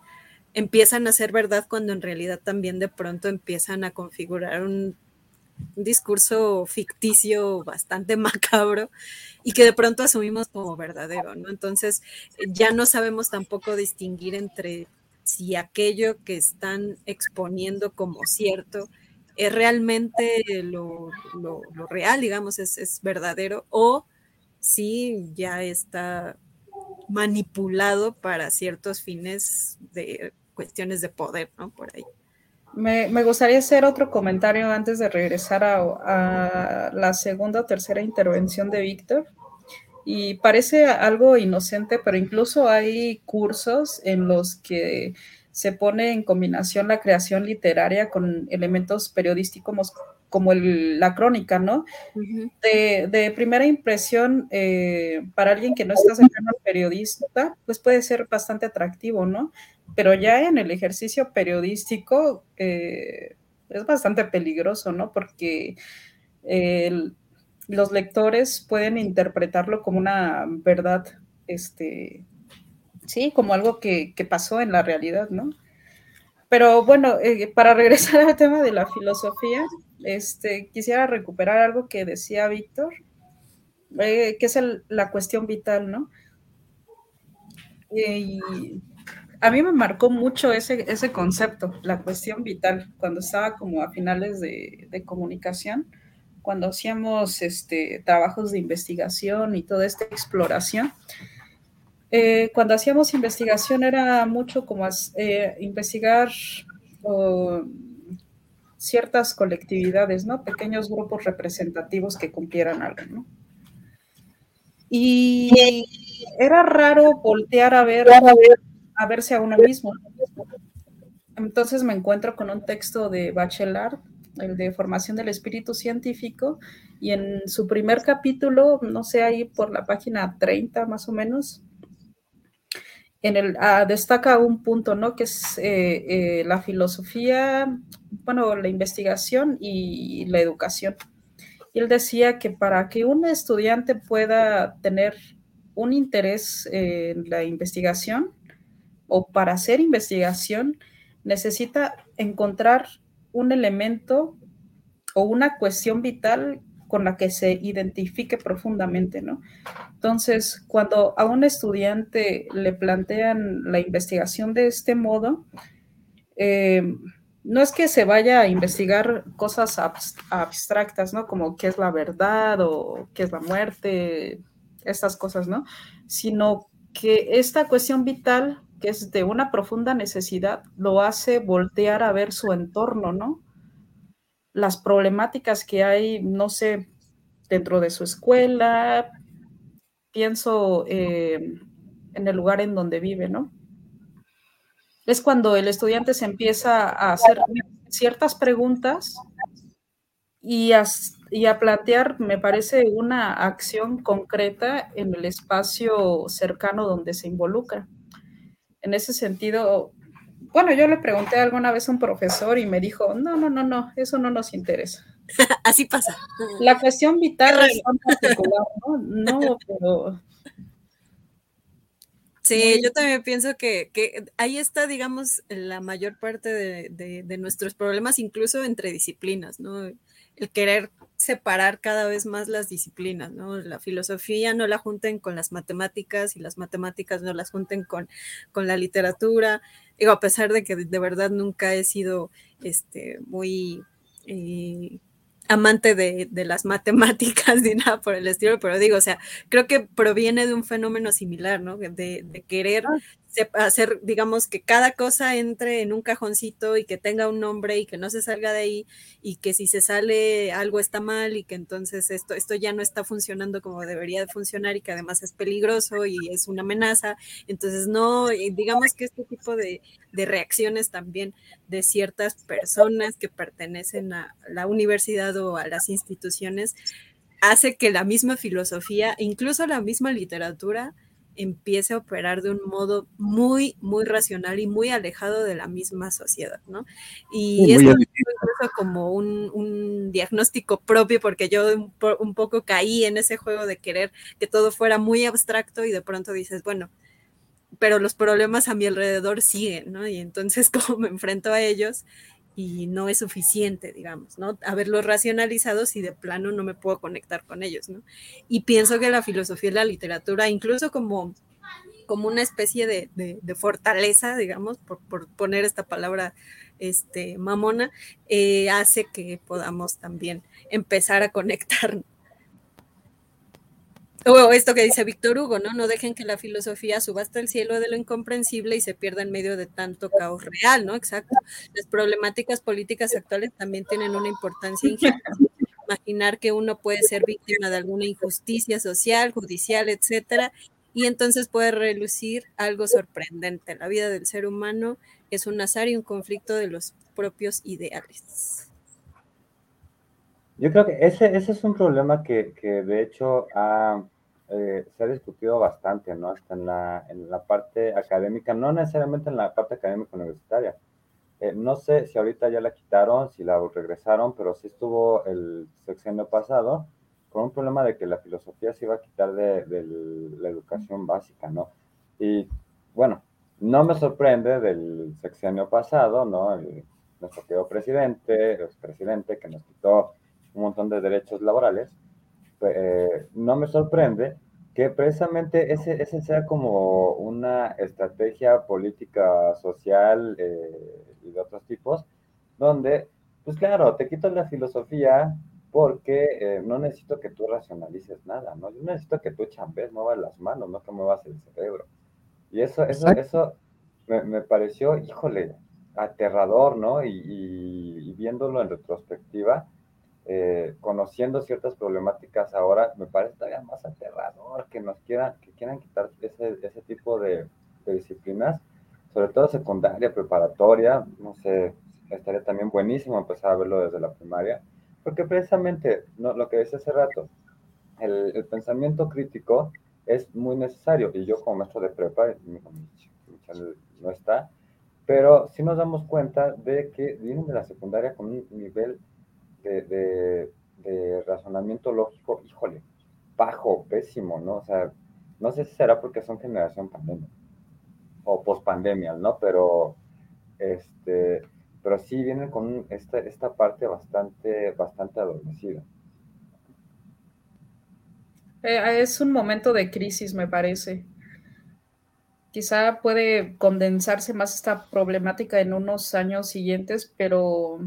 [0.53, 4.97] empiezan a ser verdad cuando en realidad también de pronto empiezan a configurar un,
[5.77, 8.91] un discurso ficticio bastante macabro
[9.45, 11.49] y que de pronto asumimos como verdadero, ¿no?
[11.49, 12.03] Entonces
[12.49, 14.87] ya no sabemos tampoco distinguir entre
[15.25, 18.89] si aquello que están exponiendo como cierto
[19.37, 24.05] es realmente lo, lo, lo real, digamos, es, es, verdadero, o
[24.59, 26.37] si ya está
[27.09, 31.71] manipulado para ciertos fines de cuestiones de poder, ¿no?
[31.71, 32.05] Por ahí.
[32.73, 35.81] Me, me gustaría hacer otro comentario antes de regresar a,
[36.89, 39.27] a la segunda o tercera intervención de Víctor.
[40.05, 45.15] Y parece algo inocente, pero incluso hay cursos en los que
[45.53, 49.93] se pone en combinación la creación literaria con elementos periodísticos
[50.31, 51.85] como el, la crónica, ¿no?
[52.15, 52.51] Uh -huh.
[52.63, 58.01] de, de, primera impresión, eh, para alguien que no está cercano al periodista, pues puede
[58.01, 59.53] ser bastante atractivo, ¿no?
[59.97, 63.37] Pero ya en el ejercicio periodístico eh,
[63.69, 65.13] es bastante peligroso, ¿no?
[65.13, 65.77] Porque
[67.71, 71.07] los lectores pueden interpretarlo como una verdad,
[71.47, 72.25] este,
[73.07, 75.51] sí, como algo que, pasó en la realidad, ¿no?
[76.49, 79.63] Pero bueno, eh, para regresar al tema de la filosofía,
[80.05, 82.93] este, quisiera recuperar algo que decía Víctor,
[83.99, 86.11] eh, que es la cuestión vital, ¿no?
[87.93, 88.41] Y
[89.41, 93.91] a mí me marcó mucho ese, ese concepto, la cuestión vital, cuando estaba como a
[93.91, 95.87] finales de, comunicación,
[96.43, 100.93] cuando hacíamos este, trabajos de investigación y toda esta exploración.
[102.11, 106.29] Eh, cuando hacíamos investigación era mucho como eh, investigar
[108.77, 110.45] ciertas colectividades, ¿no?
[110.45, 113.25] Pequeños grupos representativos que cumplieran algo.
[114.91, 115.85] Y
[116.39, 118.09] era raro voltear a ver,
[119.07, 119.93] verse a uno mismo.
[121.37, 123.99] Entonces me encuentro con un texto de Bachelard,
[124.39, 126.59] el de formación del espíritu científico,
[127.01, 131.63] y en su primer capítulo, no sé, ahí por la página 30 más o menos,
[133.23, 135.15] en el, ah, destaca un punto, ¿no?
[135.15, 137.79] Que es eh, eh, la filosofía,
[138.25, 140.97] bueno, la investigación y la educación.
[141.73, 145.15] Y él decía que para que un estudiante pueda tener
[145.75, 148.33] un interés en la investigación
[149.11, 150.79] o para hacer investigación,
[151.25, 152.87] necesita encontrar
[153.33, 154.39] un elemento
[155.15, 159.43] o una cuestión vital con la que se identifique profundamente, ¿no?
[159.93, 165.45] Entonces, cuando a un estudiante le plantean la investigación de este modo,
[166.37, 166.83] eh,
[167.45, 169.79] no es que se vaya a investigar cosas
[170.31, 171.27] abstractas, ¿no?
[171.27, 174.41] Como qué es la verdad o qué es la muerte,
[174.85, 175.65] estas cosas, ¿no?
[176.07, 182.13] Sino que esta cuestión vital, que es de una profunda necesidad, lo hace voltear a
[182.13, 183.43] ver su entorno, ¿no?
[184.53, 186.89] Las problemáticas que hay, no sé,
[187.49, 189.11] dentro de su escuela,
[190.13, 191.55] pienso eh,
[192.15, 193.53] en el lugar en donde vive, ¿no?
[195.11, 197.41] es cuando el estudiante se empieza a hacer
[197.89, 199.17] ciertas preguntas
[200.41, 200.73] y
[201.33, 207.87] y a plantear, me parece, una acción concreta en el espacio cercano donde se involucra.
[208.83, 209.93] En ese sentido,
[210.53, 213.63] bueno, yo le pregunté alguna vez a un profesor y me dijo, no, no, no,
[213.63, 215.05] no, eso no nos interesa.
[215.65, 216.17] Así pasa.
[216.61, 218.99] La cuestión vital es particular, ¿no?
[218.99, 220.21] No, pero
[222.51, 223.93] Sí, yo también pienso que,
[224.37, 229.85] ahí está, digamos, la mayor parte de, nuestros problemas, incluso entre disciplinas, ¿no?
[229.85, 230.91] El querer
[231.21, 233.59] separar cada vez más las disciplinas, ¿no?
[233.59, 238.09] La filosofía no la junten con las matemáticas y las matemáticas no las junten con,
[238.53, 239.61] con la literatura.
[239.99, 242.31] Digo, a pesar de que de verdad nunca he sido
[242.63, 243.83] este, muy...
[244.27, 244.99] Eh,
[245.49, 249.19] amante de, las matemáticas ni nada por el estilo, pero digo, o sea,
[249.49, 251.77] creo que proviene de un fenómeno similar, ¿no?
[251.77, 252.99] De, de querer ah
[253.55, 257.87] hacer, digamos, que cada cosa entre en un cajoncito y que tenga un nombre y
[257.87, 258.87] que no se salga de ahí
[259.23, 262.83] y que si se sale algo está mal y que entonces esto, esto ya no
[262.83, 267.17] está funcionando como debería de funcionar y que además es peligroso y es una amenaza.
[267.47, 269.81] Entonces, no, digamos que este tipo de,
[270.13, 271.35] de reacciones también
[271.69, 276.75] de ciertas personas que pertenecen a la universidad o a las instituciones
[277.41, 280.95] hace que la misma filosofía, incluso la misma literatura,
[281.37, 286.11] empiece a operar de un modo muy, muy racional y muy alejado de la misma
[286.11, 286.85] sociedad, ¿no?
[287.33, 293.67] Y eso es como un, diagnóstico propio, porque yo un, poco caí en ese juego
[293.67, 296.91] de querer que todo fuera muy abstracto y de pronto dices, bueno,
[297.79, 300.07] pero los problemas a mi alrededor siguen, ¿no?
[300.07, 302.05] Y entonces, como me enfrento a ellos,
[302.61, 304.59] y no es suficiente, digamos, ¿no?
[304.65, 308.03] Haberlos racionalizado si de plano no me puedo conectar con ellos, ¿no?
[308.49, 311.35] Y pienso que la filosofía y la literatura, incluso como,
[312.05, 316.35] como una especie de, fortaleza, digamos, por, poner esta palabra
[316.79, 317.91] este, mamona,
[318.29, 322.03] eh, hace que podamos también empezar a conectar
[324.27, 325.73] o esto que dice Víctor Hugo, ¿no?
[325.73, 329.23] No dejen que la filosofía suba hasta el cielo de lo incomprensible y se pierda
[329.23, 330.95] en medio de tanto caos real, ¿no?
[330.95, 331.35] Exacto.
[331.75, 335.23] Las problemáticas políticas actuales también tienen una importancia ingente.
[335.89, 340.53] Imaginar que uno puede ser víctima de alguna injusticia social, judicial, etcétera,
[340.95, 343.75] y entonces puede relucir algo sorprendente.
[343.77, 344.99] La vida del ser humano
[345.31, 348.70] es un azar y un conflicto de los propios ideales.
[350.61, 353.47] Yo creo que ese, ese es un problema que, que de hecho
[354.51, 356.29] eh, se ha discutido bastante, ¿no?
[356.29, 360.77] Hasta en la, en la parte académica, no necesariamente en la parte académica universitaria.
[361.41, 365.67] Eh, no sé si ahorita ya la quitaron, si la regresaron, pero sí estuvo el
[365.87, 366.87] sexenio pasado
[367.31, 369.83] con un problema de que la filosofía se iba a quitar de, de
[370.41, 371.71] la educación básica, ¿no?
[372.19, 372.47] Y
[372.93, 373.23] bueno,
[373.61, 376.53] no me sorprende del sexenio pasado, ¿no?
[376.53, 376.85] El,
[377.21, 380.15] nuestro querido presidente, el presidente que nos quitó
[380.55, 381.93] un montón de derechos laborales,
[382.59, 384.37] pues, eh, no me sorprende
[384.75, 392.05] que precisamente ese, ese sea como una estrategia política social eh, y de otros tipos,
[392.59, 393.09] donde,
[393.45, 395.35] pues claro, te quito la filosofía
[395.73, 398.71] porque eh, no necesito que tú racionalices nada, ¿no?
[398.71, 401.87] Yo necesito que tú chambes, muevas las manos, no que muevas el cerebro.
[402.51, 403.55] Y eso, eso, eso
[404.07, 405.55] me, me, pareció, híjole,
[405.97, 407.05] aterrador, ¿no?
[407.05, 409.69] Y, y, y viéndolo en retrospectiva,
[410.27, 415.81] eh, conociendo ciertas problemáticas ahora, me parece todavía más aterrador que nos quieran, que quieran
[415.81, 417.47] quitar ese, ese tipo de,
[417.87, 418.61] disciplinas,
[419.13, 421.73] sobre todo secundaria, preparatoria, no sé,
[422.09, 424.63] estaría también buenísimo empezar a verlo desde la primaria,
[425.03, 427.29] porque precisamente no, lo que decía hace rato,
[427.99, 429.73] el, pensamiento crítico
[430.07, 432.27] es muy necesario, y yo como maestro de prepa,
[434.01, 434.49] no está,
[435.05, 439.01] pero sí nos damos cuenta de que vienen de la secundaria con un nivel
[439.63, 440.51] de,
[441.27, 442.83] razonamiento lógico, híjole,
[443.37, 444.57] bajo, pésimo, ¿no?
[444.57, 444.93] O sea,
[445.39, 447.29] no sé si será porque son generación pandemia
[448.25, 449.39] o post-pandemia, ¿no?
[449.39, 449.97] Pero,
[450.59, 451.43] este,
[451.83, 455.83] pero sí vienen con esta, esta parte bastante, bastante adormecida.
[458.63, 461.05] Eh, es un momento de crisis, me parece.
[462.51, 467.79] Quizá puede condensarse más esta problemática en unos años siguientes, pero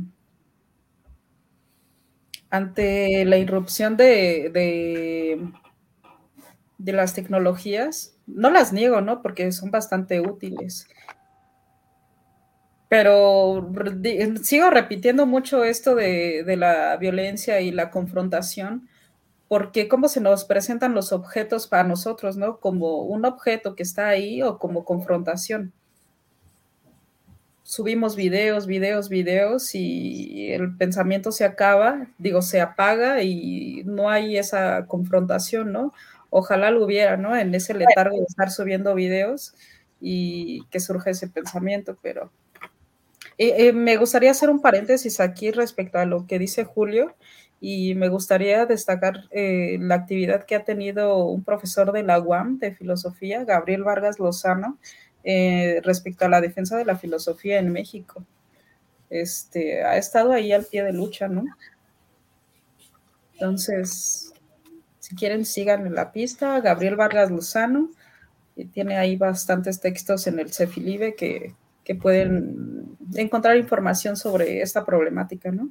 [2.53, 4.51] ante la irrupción de,
[6.77, 9.23] de, las tecnologías, no las niego, ¿no?
[9.23, 10.87] Porque son bastante útiles.
[12.89, 13.71] Pero
[14.43, 18.87] sigo repitiendo mucho esto de, de, la violencia y la confrontación,
[19.47, 22.59] porque cómo se nos presentan los objetos para nosotros, ¿no?
[22.59, 25.73] Como un objeto que está ahí o como confrontación.
[27.63, 34.37] Subimos videos, videos, videos y el pensamiento se acaba, digo, se apaga y no hay
[34.37, 35.93] esa confrontación, ¿no?
[36.29, 37.35] Ojalá lo hubiera, ¿no?
[37.35, 39.55] En ese letargo de estar subiendo videos
[40.01, 42.31] y que surja ese pensamiento, pero
[43.37, 47.15] eh, eh, me gustaría hacer un paréntesis aquí respecto a lo que dice Julio
[47.61, 52.59] y me gustaría destacar eh, la actividad que ha tenido un profesor de la UAM
[52.59, 54.77] de filosofía, Gabriel Vargas Lozano,
[55.23, 58.25] eh, respecto a la defensa de la filosofía en México.
[59.09, 61.45] Este, ha estado ahí al pie de lucha, ¿no?
[63.33, 64.33] Entonces,
[64.99, 66.59] si quieren, sigan en la pista.
[66.61, 67.89] Gabriel Vargas Lozano
[68.71, 75.51] tiene ahí bastantes textos en el Cefilibe que, que pueden encontrar información sobre esta problemática,
[75.51, 75.69] ¿no?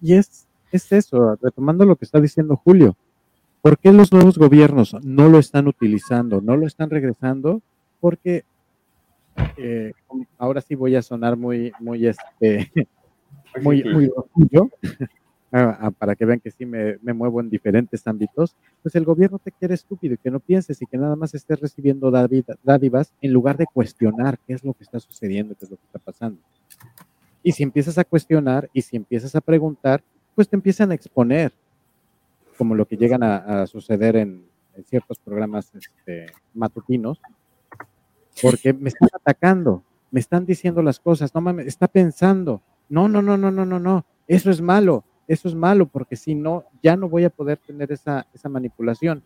[0.00, 2.96] Y es es eso, retomando lo que está diciendo Julio.
[3.60, 7.62] ¿Por qué los nuevos gobiernos no lo están utilizando, no lo están regresando?
[8.02, 8.44] Porque
[9.56, 9.92] eh,
[10.38, 12.72] ahora sí voy a sonar muy, muy, este,
[13.62, 14.10] muy, muy
[15.52, 19.04] ah, ah, para que vean que sí me, me, muevo en diferentes ámbitos, pues el
[19.04, 23.12] gobierno te quiere estúpido y que no pienses y que nada más estés recibiendo dádivas
[23.20, 26.00] en lugar de cuestionar qué es lo que está sucediendo, qué es lo que está
[26.00, 26.40] pasando.
[27.44, 30.02] Y si empiezas a cuestionar y si empiezas a preguntar,
[30.34, 31.52] pues te empiezan a exponer,
[32.58, 34.50] como lo que llegan a, suceder en,
[34.86, 37.20] ciertos programas este, matutinos,
[38.40, 43.22] porque me están atacando, me están diciendo las cosas, no mames, está pensando, no, no,
[43.22, 46.96] no, no, no, no, no, eso es malo, eso es malo, porque si no, ya
[46.96, 49.22] no voy a poder tener esa, esa manipulación.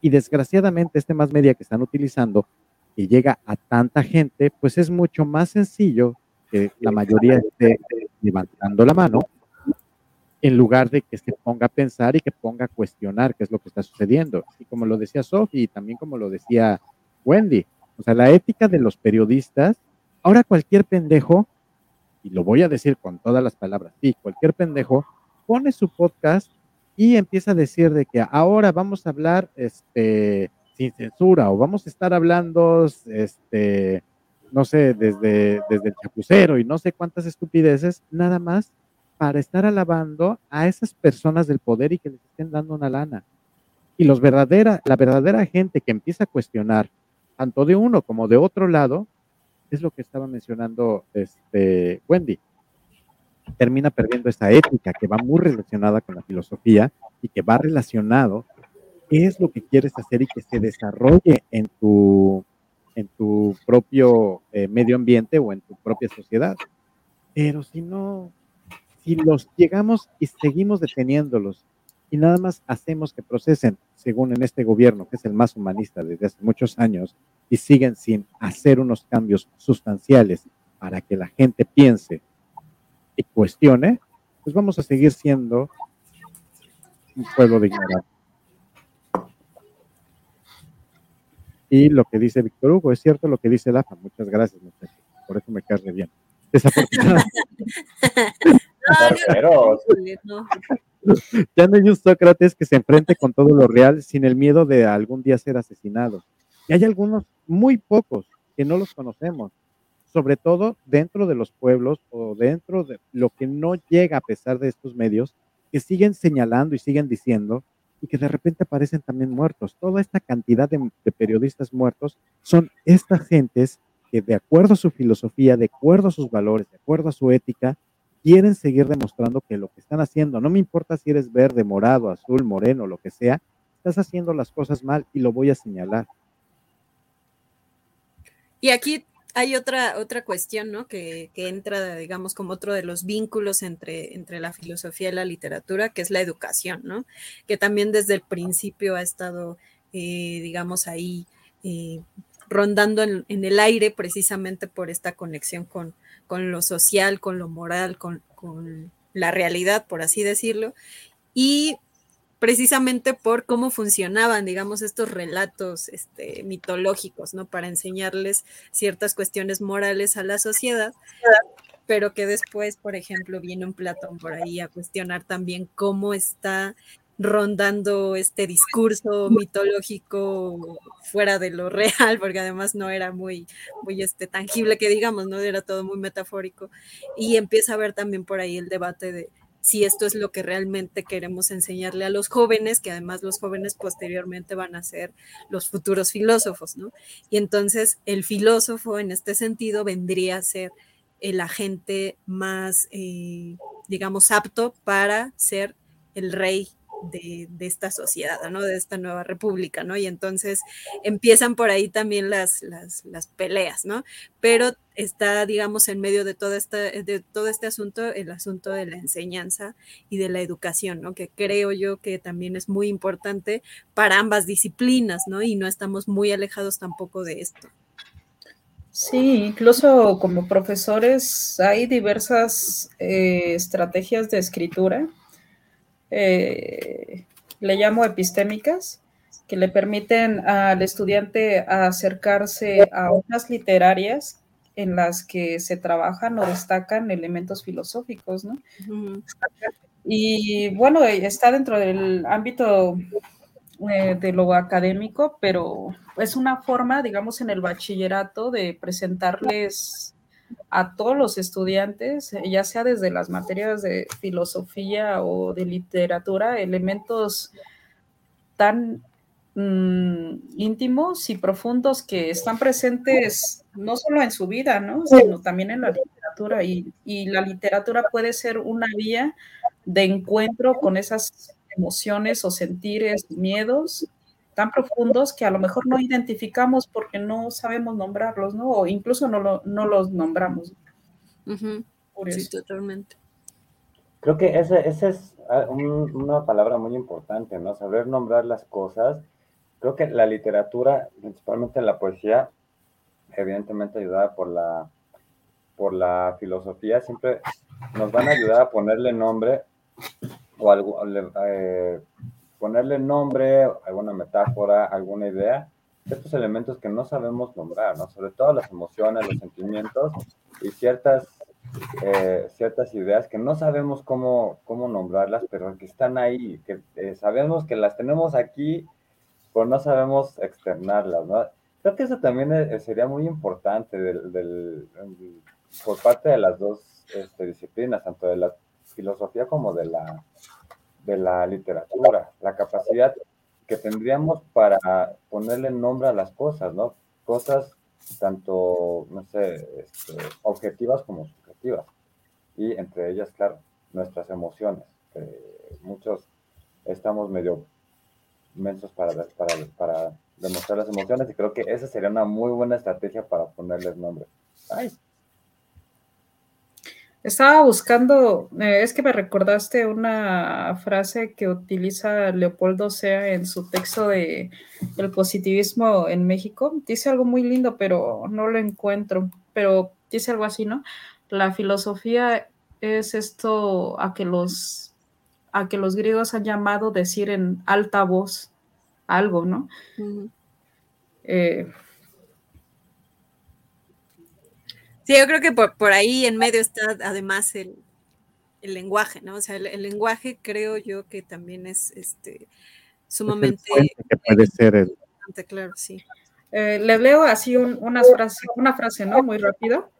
[0.00, 2.46] Y desgraciadamente este más media que están utilizando,
[2.96, 6.14] y llega a tanta gente, pues es mucho más sencillo
[6.50, 7.80] que la mayoría esté
[8.20, 9.20] levantando la mano
[10.40, 13.50] en lugar de que se ponga a pensar y que ponga a cuestionar qué es
[13.50, 14.44] lo que está sucediendo.
[14.58, 16.80] Y como lo decía Sophie y también como lo decía
[17.24, 17.66] Wendy,
[17.98, 19.76] o sea, la ética de los periodistas,
[20.22, 21.46] ahora cualquier pendejo,
[22.22, 25.04] y lo voy a decir con todas las palabras, sí, cualquier pendejo
[25.46, 26.50] pone su podcast
[26.96, 31.86] y empieza a decir de que ahora vamos a hablar este, sin censura o vamos
[31.86, 34.02] a estar hablando, este,
[34.52, 38.72] no sé, desde, desde el chapucero y no sé cuántas estupideces, nada más
[39.18, 43.24] para estar alabando a esas personas del poder y que les estén dando una lana.
[43.96, 46.90] Y los verdadera, la verdadera gente que empieza a cuestionar,
[47.36, 49.06] tanto de uno como de otro lado,
[49.70, 52.38] es lo que estaba mencionando este Wendy.
[53.58, 58.46] Termina perdiendo esa ética que va muy relacionada con la filosofía y que va relacionado
[59.08, 62.44] qué es lo que quieres hacer y que se desarrolle en tu,
[62.94, 66.56] en tu propio eh, medio ambiente o en tu propia sociedad.
[67.34, 68.32] Pero si no,
[69.02, 71.64] si los llegamos y seguimos deteniéndolos
[72.14, 76.04] y nada más hacemos que procesen, según en este gobierno, que es el más humanista
[76.04, 77.16] desde hace muchos años,
[77.50, 80.44] y siguen sin hacer unos cambios sustanciales
[80.78, 82.22] para que la gente piense
[83.16, 83.98] y cuestione,
[84.44, 85.68] pues vamos a seguir siendo
[87.16, 88.12] un pueblo de ignorantes.
[91.68, 93.96] Y lo que dice Víctor Hugo, es cierto lo que dice Lafa.
[93.96, 95.02] Muchas gracias, muchachos.
[95.26, 96.08] Por eso me cae bien.
[96.52, 97.28] Desafortunadamente.
[101.56, 104.64] Ya no hay un Sócrates que se enfrente con todo lo real sin el miedo
[104.64, 106.22] de algún día ser asesinado.
[106.68, 108.26] Y hay algunos, muy pocos,
[108.56, 109.52] que no los conocemos,
[110.12, 114.58] sobre todo dentro de los pueblos o dentro de lo que no llega a pesar
[114.58, 115.34] de estos medios,
[115.72, 117.64] que siguen señalando y siguen diciendo
[118.00, 119.76] y que de repente aparecen también muertos.
[119.80, 123.80] Toda esta cantidad de, de periodistas muertos son estas gentes
[124.10, 127.32] que de acuerdo a su filosofía, de acuerdo a sus valores, de acuerdo a su
[127.32, 127.76] ética,
[128.24, 132.08] quieren seguir demostrando que lo que están haciendo, no me importa si eres verde, morado,
[132.08, 133.40] azul, moreno, lo que sea,
[133.76, 136.06] estás haciendo las cosas mal y lo voy a señalar.
[138.62, 139.04] Y aquí
[139.34, 140.86] hay otra, otra cuestión, ¿no?
[140.86, 145.90] Que, entra, digamos, como otro de los vínculos entre, entre la filosofía y la literatura,
[145.90, 147.04] que es la educación, ¿no?
[147.46, 149.58] Que también desde el principio ha estado,
[149.92, 151.26] eh, digamos, ahí
[151.62, 152.00] eh,
[152.48, 155.92] rondando en, el aire precisamente por esta conexión con,
[156.26, 158.22] con lo social, con lo moral, con,
[159.12, 160.74] la realidad, por así decirlo,
[161.34, 161.76] y
[162.40, 167.46] precisamente por cómo funcionaban, digamos, estos relatos este, mitológicos, ¿no?
[167.46, 170.92] Para enseñarles ciertas cuestiones morales a la sociedad,
[171.86, 176.74] pero que después, por ejemplo, viene un Platón por ahí a cuestionar también cómo está
[177.18, 180.78] rondando este discurso mitológico
[181.10, 183.46] fuera de lo real, porque además no era muy,
[183.82, 185.38] muy este, tangible que digamos, ¿no?
[185.38, 186.70] Era todo muy metafórico.
[187.16, 190.42] Y empieza a ver también por ahí el debate de si esto es lo que
[190.42, 195.14] realmente queremos enseñarle a los jóvenes, que además los jóvenes posteriormente van a ser
[195.48, 196.92] los futuros filósofos, ¿no?
[197.30, 200.70] Y entonces el filósofo en este sentido vendría a ser
[201.20, 203.56] el agente más, eh,
[203.88, 205.74] digamos, apto para ser
[206.14, 206.68] el rey
[207.10, 208.62] de, esta sociedad, ¿no?
[208.62, 209.96] De esta nueva república, ¿no?
[209.96, 210.60] Y entonces
[211.02, 214.04] empiezan por ahí también las, las, peleas, ¿no?
[214.40, 218.86] Pero está, digamos, en medio de todo, este, de todo este asunto, el asunto de
[218.86, 219.74] la enseñanza
[220.10, 221.14] y de la educación, ¿no?
[221.14, 223.62] Que creo yo que también es muy importante
[223.94, 225.42] para ambas disciplinas, ¿no?
[225.42, 227.68] Y no estamos muy alejados tampoco de esto.
[228.90, 235.08] Sí, incluso como profesores hay diversas eh, estrategias de escritura
[236.16, 237.24] eh,
[237.58, 239.00] le llamo epistémicas,
[239.48, 244.40] que le permiten al estudiante acercarse a obras literarias
[244.76, 248.58] en las que se trabajan o destacan elementos filosóficos, ¿no?
[250.04, 252.96] Y bueno, está dentro del ámbito
[253.90, 260.13] eh, de lo académico, pero es una forma, digamos, en el bachillerato de presentarles
[260.70, 266.60] a todos los estudiantes, eh, ya sea desde las materias de filosofía o de literatura,
[266.60, 267.52] elementos
[268.56, 269.02] tan
[269.54, 275.06] mm, íntimos y profundos que están presentes no solo en su vida, ¿no?
[275.06, 276.64] sino también en la literatura.
[276.64, 279.34] Y, y la literatura puede ser una vía
[279.84, 284.08] de encuentro con esas emociones o sentires, miedos
[284.54, 288.70] tan profundos que a lo mejor no identificamos porque no sabemos nombrarlos, ¿no?
[288.70, 290.72] O incluso no, no los nombramos.
[291.46, 293.16] Sí, totalmente.
[294.20, 297.74] Creo que esa es ah, una palabra muy importante, ¿no?
[297.74, 299.18] Saber nombrar las cosas.
[299.80, 302.48] Creo que la literatura, principalmente la poesía,
[303.36, 304.88] evidentemente ayudada por la,
[305.76, 307.40] por la filosofía, siempre
[307.98, 309.62] nos van a ayudar a ponerle nombre
[310.58, 311.02] o algo,
[311.46, 312.00] eh,
[312.64, 315.68] ponerle nombre, alguna metáfora, alguna idea,
[316.06, 318.08] ciertos elementos que no sabemos nombrar, ¿no?
[318.08, 320.14] Sobre todo las emociones, los sentimientos
[320.62, 321.28] y ciertas,
[322.02, 327.14] eh, ciertas ideas que no sabemos cómo, cómo nombrarlas, pero que están ahí, que eh,
[327.16, 328.86] sabemos que las tenemos aquí,
[329.52, 331.44] pero no sabemos externarlas, ¿no?
[331.82, 334.88] Creo que eso también eh, sería muy importante del,
[335.84, 338.54] por parte de las dos este, disciplinas, tanto de la
[338.86, 340.24] filosofía como de la,
[341.04, 343.14] de la literatura, la capacidad
[343.66, 346.94] que tendríamos para ponerle nombre a las cosas, ¿no?
[347.24, 347.72] Cosas
[348.18, 351.86] tanto, no sé, este, objetivas como subjetivas.
[352.56, 353.58] Y entre ellas, claro,
[353.92, 354.84] nuestras emociones.
[355.82, 356.24] muchos
[356.84, 357.64] estamos medio
[358.54, 362.76] mensos para, para, para demostrar las emociones y creo que esa sería una muy buena
[362.76, 364.26] estrategia para ponerles nombre.
[364.70, 364.90] Ay,
[367.24, 373.70] estaba buscando, eh, es que me recordaste una frase que utiliza Leopoldo Sea en su
[373.70, 374.50] texto de
[374.98, 376.74] El positivismo en México.
[376.86, 379.30] Dice algo muy lindo, pero no lo encuentro.
[379.54, 380.84] Pero dice algo así, ¿no?
[381.30, 382.48] La filosofía
[382.82, 384.92] es esto a que los,
[385.50, 388.50] a que los griegos han llamado decir en alta voz
[389.06, 389.68] algo, ¿no?
[395.04, 397.76] Sí, yo creo que por, ahí en medio está además el,
[398.62, 399.36] lenguaje, ¿no?
[399.36, 402.48] O sea, el, lenguaje creo yo que también es este
[403.06, 403.62] sumamente
[404.08, 404.96] que puede ser el...
[405.46, 406.02] claro, sí.
[406.50, 409.22] Eh, les leo así una, frase, una frase, ¿no?
[409.22, 409.90] Muy rápido.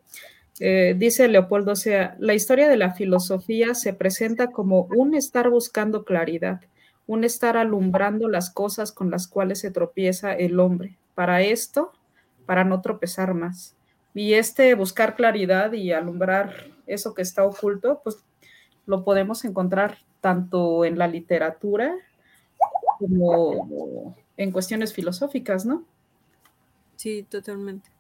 [0.61, 5.51] Eh, dice Leopoldo, o sea, la historia de la filosofía se presenta como un estar
[5.51, 6.61] buscando claridad,
[7.07, 10.97] un estar alumbrando las cosas con las cuales se tropieza el hombre.
[11.15, 11.93] Para esto,
[12.47, 13.75] para no tropezar más.
[14.15, 16.55] Y este buscar claridad y alumbrar
[16.87, 18.19] eso que está oculto, pues
[18.87, 21.95] lo podemos encontrar tanto en la literatura
[22.99, 25.85] como en cuestiones filosóficas, ¿no?
[26.97, 27.91] Sí, totalmente.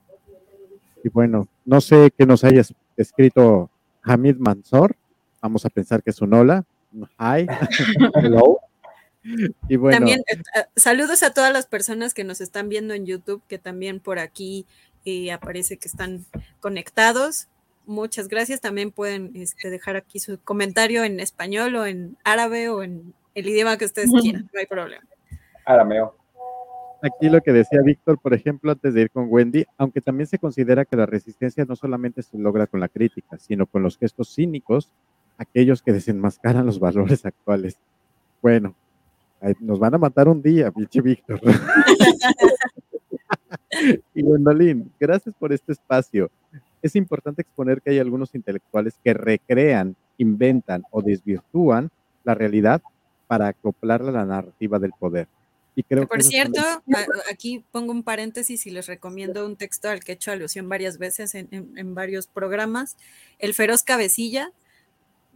[1.03, 3.71] Y bueno, no sé qué nos hayas escrito
[4.03, 4.97] Hamid Mansor.
[5.43, 6.65] Vamos a pensar que es un hola.
[7.19, 7.47] Hi.
[8.15, 8.59] Hello.
[9.69, 9.99] Y bueno.
[9.99, 14.01] También eh, saludos a todas las personas que nos están viendo en YouTube, que también
[14.01, 14.67] por aquí
[15.05, 16.25] y aparece que están
[16.61, 17.49] conectados.
[17.87, 18.61] Muchas gracias.
[18.61, 23.49] También pueden este, dejar aquí su comentario en español o en árabe o en el
[23.49, 25.05] idioma que ustedes quieran, no hay problema.
[25.67, 26.17] Arameo.
[27.03, 30.39] Aquí lo que decía Víctor, por ejemplo, antes de ir con Wendy, aunque también se
[30.39, 34.35] considera que la resistencia no solamente se logra con la crítica, sino con los gestos
[34.35, 34.91] cínicos,
[35.37, 37.77] aquellos que desenmascaran los valores actuales.
[38.41, 38.75] Bueno,
[39.61, 41.41] nos van a matar un día, pinche Víctor.
[44.15, 46.31] y Gwendolyn, gracias por este espacio.
[46.83, 51.91] Es importante exponer que hay algunos intelectuales que recrean, inventan o desvirtúan
[52.25, 52.83] la realidad
[53.27, 55.27] para acoplarla a la narrativa del poder.
[55.77, 56.61] Y creo Por que son cierto,
[57.31, 60.99] aquí pongo un paréntesis y les recomiendo un texto al que he hecho alusión varias
[60.99, 62.97] veces en, en- en varios programas,
[63.41, 64.53] El Feroz Cabecilla,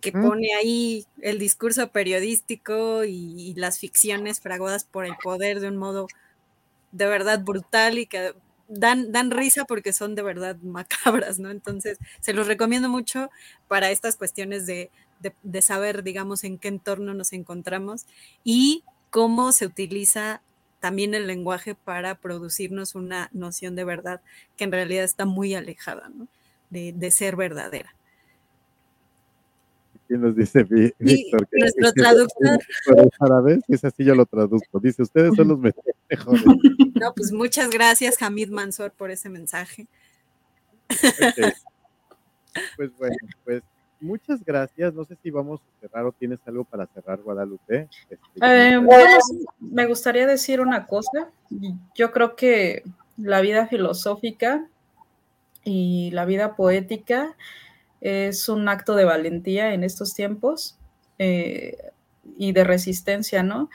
[0.00, 5.66] que pone ahí el discurso periodístico y, y las ficciones fraguadas por el poder de
[5.68, 6.06] un modo
[6.92, 8.34] de verdad brutal y que
[8.68, 11.50] dan, dan risa porque son de verdad macabras, ¿no?
[11.50, 13.30] Entonces, se los recomiendo mucho
[13.68, 14.90] para estas cuestiones de,
[15.42, 18.06] de- saber, digamos, en qué entorno nos encontramos
[18.44, 20.42] y cómo se utiliza
[20.80, 24.20] también el lenguaje para producirnos una noción de verdad
[24.56, 26.28] que en realidad está muy alejada, ¿no?
[26.70, 27.94] De, de ser verdadera.
[30.08, 31.46] ¿Quién nos dice Víctor?
[31.48, 32.58] que- nuestro que- traductor.
[32.86, 34.80] Pero para ver si es así, yo lo traduzco.
[34.80, 35.94] Dice, ustedes son los mejores.
[36.94, 39.86] No, pues muchas gracias, Hamid Mansor, por ese mensaje.
[40.90, 41.52] Ok.
[42.76, 43.62] Pues bueno, pues
[44.00, 44.94] muchas gracias.
[44.94, 47.88] No sé si vamos a cerrar o tienes algo para cerrar, Guadalupe.
[48.08, 51.28] Este, Eh, bueno, sí, me gustaría decir una cosa.
[51.94, 52.82] Yo creo que
[53.18, 54.66] la vida filosófica
[55.64, 57.36] y la vida poética
[58.00, 60.78] es un acto de valentía en estos tiempos
[61.18, 61.76] eh,
[62.36, 63.70] y de resistencia, ¿no?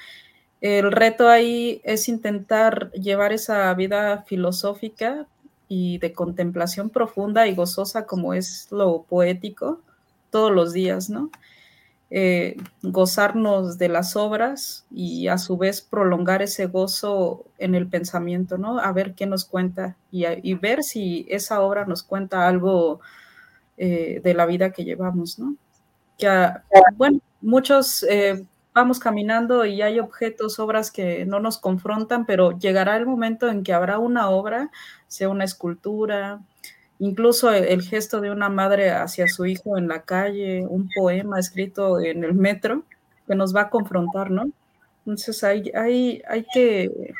[0.61, 5.27] El reto ahí es intentar llevar esa vida filosófica
[5.67, 9.81] y de contemplación profunda y gozosa como es lo poético
[10.29, 11.29] todos los días, ¿no?
[12.15, 18.59] eh, gozarnos de las obras y a su vez prolongar ese gozo en el pensamiento,
[18.59, 18.77] ¿no?
[18.77, 22.99] A ver qué nos cuenta y, ver si esa obra nos cuenta algo
[23.77, 25.55] eh, de la vida que llevamos, ¿no?
[26.17, 26.63] Que, ah,
[26.95, 32.97] bueno, muchos eh, vamos caminando y hay objetos, obras que no nos confrontan, pero llegará
[32.97, 34.71] el momento en que habrá una obra,
[35.07, 36.41] sea una escultura,
[36.99, 41.99] incluso el, gesto de una madre hacia su hijo en la calle, un poema escrito
[41.99, 42.83] en el metro,
[43.27, 44.51] que nos va a confrontar, ¿no?
[45.05, 47.13] Entonces hay, hay, hay que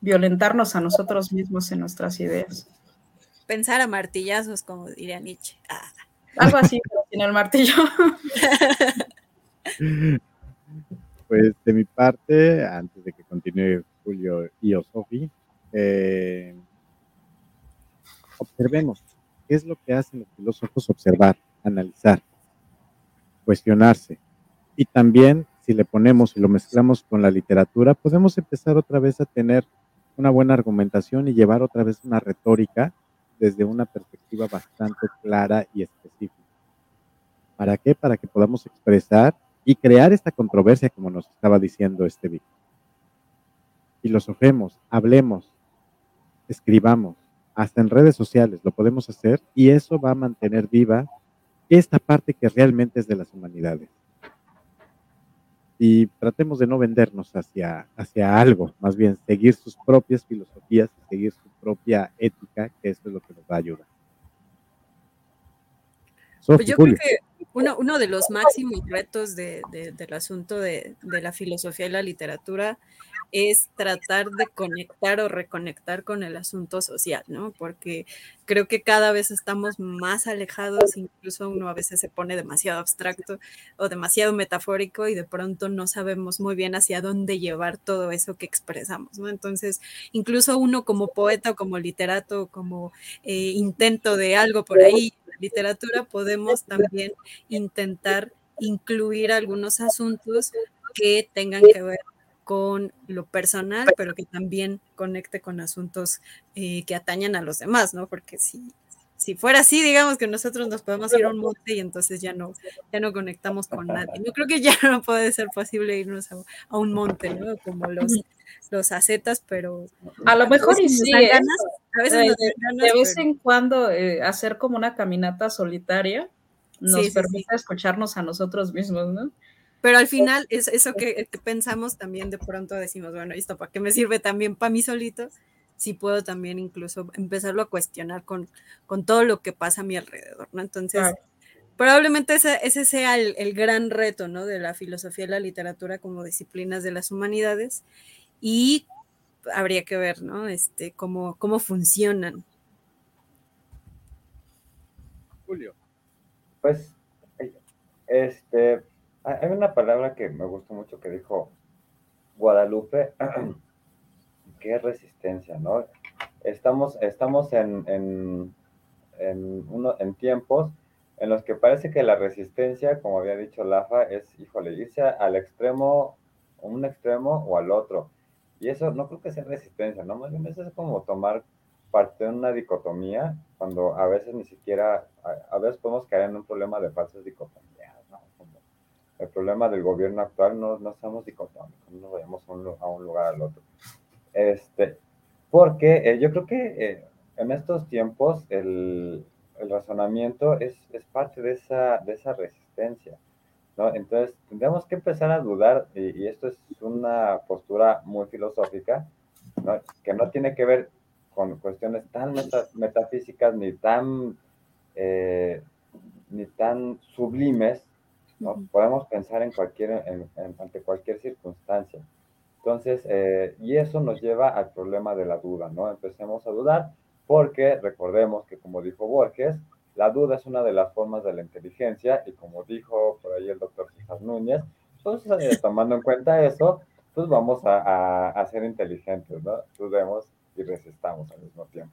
[0.00, 2.66] violentarnos a nosotros mismos en nuestras ideas.
[3.50, 5.56] Pensar a martillazos, como diría Nietzsche.
[5.68, 5.82] Ah,
[6.36, 7.74] Algo así, pero sin el martillo.
[11.26, 15.28] Pues de mi parte, antes de que continúe Julio y o Sofi,
[15.72, 16.54] eh,
[18.38, 19.02] observemos
[19.48, 22.22] qué es lo que hacen los filósofos, observar, analizar,
[23.44, 24.18] cuestionarse.
[24.76, 29.20] Y también, si le ponemos y lo mezclamos con la literatura, podemos empezar otra vez
[29.20, 29.66] a tener
[30.16, 32.94] una buena argumentación y llevar otra vez una retórica
[33.40, 36.34] desde una perspectiva bastante clara y específica.
[37.56, 37.94] ¿Para qué?
[37.94, 39.34] Para que podamos expresar
[39.64, 42.58] y crear esta controversia, como nos estaba diciendo este Víctor.
[44.02, 45.52] Filosofemos, hablemos,
[46.48, 47.16] escribamos,
[47.54, 51.06] hasta en redes sociales lo podemos hacer y eso va a mantener viva
[51.68, 53.88] esta parte que realmente es de las humanidades.
[55.82, 61.32] Y tratemos de no vendernos hacia, hacia algo, más bien seguir sus propias filosofías, seguir
[61.32, 63.86] su propia ética, que eso es lo que nos va a ayudar.
[66.46, 67.18] Pues creo que
[67.54, 71.90] uno, uno de los máximos retos de- de- del asunto de, de la filosofía y
[71.90, 72.78] la literatura
[73.32, 77.52] es tratar de conectar o reconectar con el asunto social, ¿no?
[77.56, 78.04] Porque
[78.44, 83.38] creo que cada vez estamos más alejados, incluso uno a veces se pone demasiado abstracto
[83.76, 88.34] o demasiado metafórico y de pronto no sabemos muy bien hacia dónde llevar todo eso
[88.36, 89.28] que expresamos, ¿no?
[89.28, 89.80] Entonces,
[90.12, 92.92] incluso uno como poeta o como literato, como
[93.22, 97.12] eh, intento de algo por ahí, literatura, podemos también
[97.48, 100.52] intentar incluir algunos asuntos
[100.94, 102.00] que tengan que ver
[102.44, 106.20] con lo personal, pero que también conecte con asuntos
[106.56, 108.08] eh, que atañan a los demás, ¿no?
[108.08, 108.72] Porque si,
[109.16, 112.32] si fuera así, digamos que nosotros nos podemos ir a un monte y entonces ya
[112.32, 112.54] no,
[112.92, 114.20] ya no conectamos con nadie.
[114.24, 117.56] Yo creo que ya no puede ser posible irnos a, a un monte, ¿no?
[117.58, 118.12] Como los,
[118.70, 119.86] los acetas, pero
[120.26, 121.56] A lo mejor sí, ganas,
[121.98, 126.28] a veces Eh, ganas, de vez pero- en cuando eh, hacer como una caminata solitaria
[126.80, 127.14] nos Sí, sí, sí.
[127.14, 129.30] permite escucharnos a nosotros mismos, ¿no?
[129.82, 133.70] Pero al final, es eso que, que pensamos también de pronto decimos, bueno, ¿esto para
[133.70, 135.28] qué me sirve también para mí solito?
[135.76, 138.48] Si puedo también incluso empezarlo a cuestionar con,
[138.86, 140.60] con todo lo que pasa a mi alrededor, ¿no?
[140.60, 141.16] Entonces, Claro.
[141.78, 144.44] probablemente ese, ese sea el, el gran reto, ¿no?
[144.44, 147.82] De la filosofía y la literatura como disciplinas de las humanidades.
[148.40, 148.86] Y
[149.54, 150.48] habría que ver, ¿no?
[150.48, 152.44] Este, cómo, cómo funcionan.
[155.46, 155.74] Julio.
[156.60, 156.94] Pues,
[158.06, 158.82] este,
[159.24, 161.50] hay una palabra que me gustó mucho que dijo
[162.36, 163.14] Guadalupe,
[164.60, 165.86] que es resistencia, ¿no?
[166.42, 168.54] Estamos, estamos en, en,
[169.18, 170.70] en, uno, en tiempos
[171.18, 175.36] en los que parece que la resistencia, como había dicho Lafa, es, híjole, irse al
[175.36, 176.16] extremo
[176.62, 178.10] un extremo o al otro.
[178.60, 180.16] Y eso no creo que sea resistencia, ¿no?
[180.16, 181.42] Más bien eso es como tomar
[181.90, 185.08] parte de una dicotomía, cuando a veces ni siquiera,
[185.50, 188.20] a, veces podemos caer en un problema de falsas dicotomías, ¿no?
[188.38, 188.52] Como
[189.18, 193.04] el problema del gobierno actual no, no somos dicotómicos, no vayamos a un, a un
[193.04, 193.62] lugar al otro.
[194.32, 194.98] Este,
[195.50, 197.04] porque eh, yo creo que eh,
[197.36, 199.24] en estos tiempos el,
[199.58, 203.18] el razonamiento es, es, parte de esa, de esa resistencia.
[203.80, 203.94] ¿No?
[203.94, 209.06] Entonces, tendríamos que empezar a dudar, y, esto es una postura muy filosófica,
[209.64, 209.80] ¿no?
[210.04, 210.90] que no tiene que ver
[211.34, 212.34] con cuestiones tan
[212.74, 214.36] metafísicas ni tan,
[214.94, 215.62] eh,
[216.28, 217.82] ni tan sublimes,
[218.38, 218.62] ¿no?
[218.70, 220.28] podemos pensar en cualquier, en,
[220.58, 222.00] ante cualquier circunstancia.
[222.58, 225.90] Entonces, eh, y eso nos lleva al problema de la duda, ¿no?
[225.90, 226.90] Empecemos a dudar
[227.26, 229.56] porque recordemos que, como dijo Borges,
[229.96, 233.48] la duda es una de las formas de la inteligencia y como dijo por ahí
[233.48, 234.62] el doctor César Núñez,
[235.02, 236.80] pues eh, tomando en cuenta eso,
[237.14, 239.58] pues vamos a, a, ser inteligentes, ¿no?
[239.78, 240.26] Dudemos
[240.56, 241.92] y resistamos al mismo tiempo.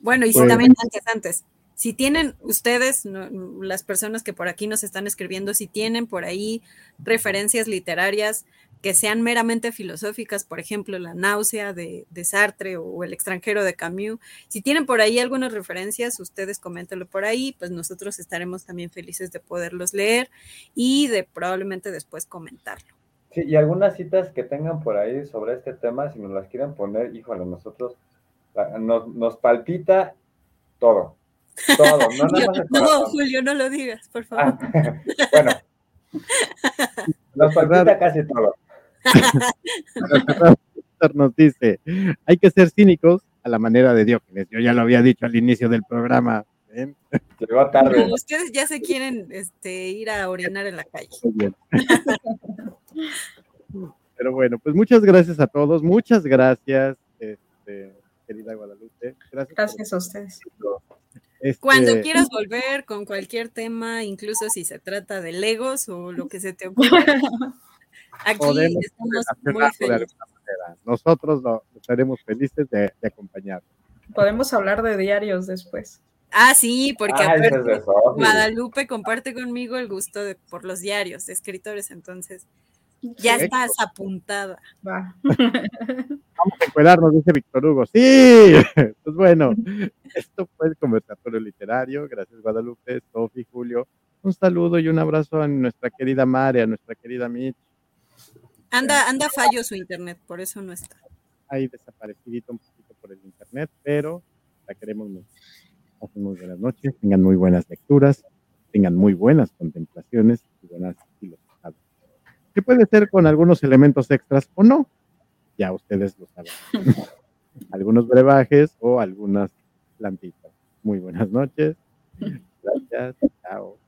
[0.00, 1.44] Bueno, y si también antes, antes,
[1.74, 6.62] si tienen ustedes, las personas que por aquí nos están escribiendo, si tienen por ahí
[6.98, 8.46] referencias literarias
[8.82, 14.18] que sean meramente filosóficas, por ejemplo, La náusea de, Sartre o El extranjero de Camus,
[14.48, 19.32] si tienen por ahí algunas referencias, ustedes coméntenlo por ahí, pues nosotros estaremos también felices
[19.32, 20.30] de poderlos leer
[20.74, 22.94] y de probablemente después comentarlo.
[23.32, 26.74] Sí, y algunas citas que tengan por ahí sobre este tema, si nos las quieren
[26.74, 27.96] poner, híjole, nosotros
[28.78, 30.14] nos, nos palpita
[30.78, 31.16] todo
[31.76, 32.26] todo, no
[32.70, 34.58] No, Julio, no lo digas, por favor.
[34.60, 35.00] Ah,
[35.32, 35.50] bueno,
[37.34, 38.54] nos falta casi todo.
[41.14, 41.80] Nos dice,
[42.24, 44.46] hay que ser cínicos a la manera de Diógenes.
[44.50, 46.44] Yo ya lo había dicho al inicio del programa.
[47.38, 48.06] Llegó tarde.
[48.12, 51.08] ustedes ya se quieren este, ir a orinar en la calle.
[54.16, 57.94] Pero bueno, pues muchas gracias a todos, muchas gracias, este,
[58.26, 59.14] querida Guadalupe.
[59.30, 60.40] Gracias, gracias a ustedes.
[61.60, 66.28] Cuando este, quieras volver con cualquier tema, incluso si se trata de Legos o lo
[66.28, 67.04] que se te ocurra,
[68.24, 70.16] aquí estamos muy felices.
[70.84, 73.62] Nosotros lo, estaremos felices de, acompañar.
[74.14, 76.00] Podemos hablar de diarios después.
[76.32, 77.22] Ah, sí, porque
[78.16, 82.46] Guadalupe comparte conmigo el gusto de, por los diarios, de escritores, entonces
[83.00, 84.58] ya estás apuntada.
[84.86, 85.14] Va.
[85.22, 87.86] Vamos a encuadrarnos, dice Víctor Hugo.
[87.86, 88.54] Sí,
[89.04, 89.54] pues bueno,
[90.14, 92.08] esto fue el conversatorio literario.
[92.08, 93.86] Gracias, Guadalupe, Sofi, Julio.
[94.22, 97.56] Un saludo y un abrazo a nuestra querida Mare, a nuestra querida Mitch.
[98.70, 100.96] Anda, anda fallo su internet, por eso no está.
[101.48, 104.22] Ahí desaparecidito un poquito por el internet, pero
[104.66, 105.28] la queremos mucho.
[106.00, 108.24] Pasen muy buenas noches, tengan muy buenas lecturas,
[108.72, 111.46] tengan muy buenas contemplaciones y buenas filosofías.
[112.54, 114.88] Que puede ser con algunos elementos extras o no,
[115.58, 116.52] ya ustedes lo saben.
[117.70, 119.50] Algunos brebajes o algunas
[119.96, 120.52] plantitas.
[120.82, 121.76] Muy buenas noches.
[122.62, 123.16] Gracias.
[123.42, 123.78] Chao.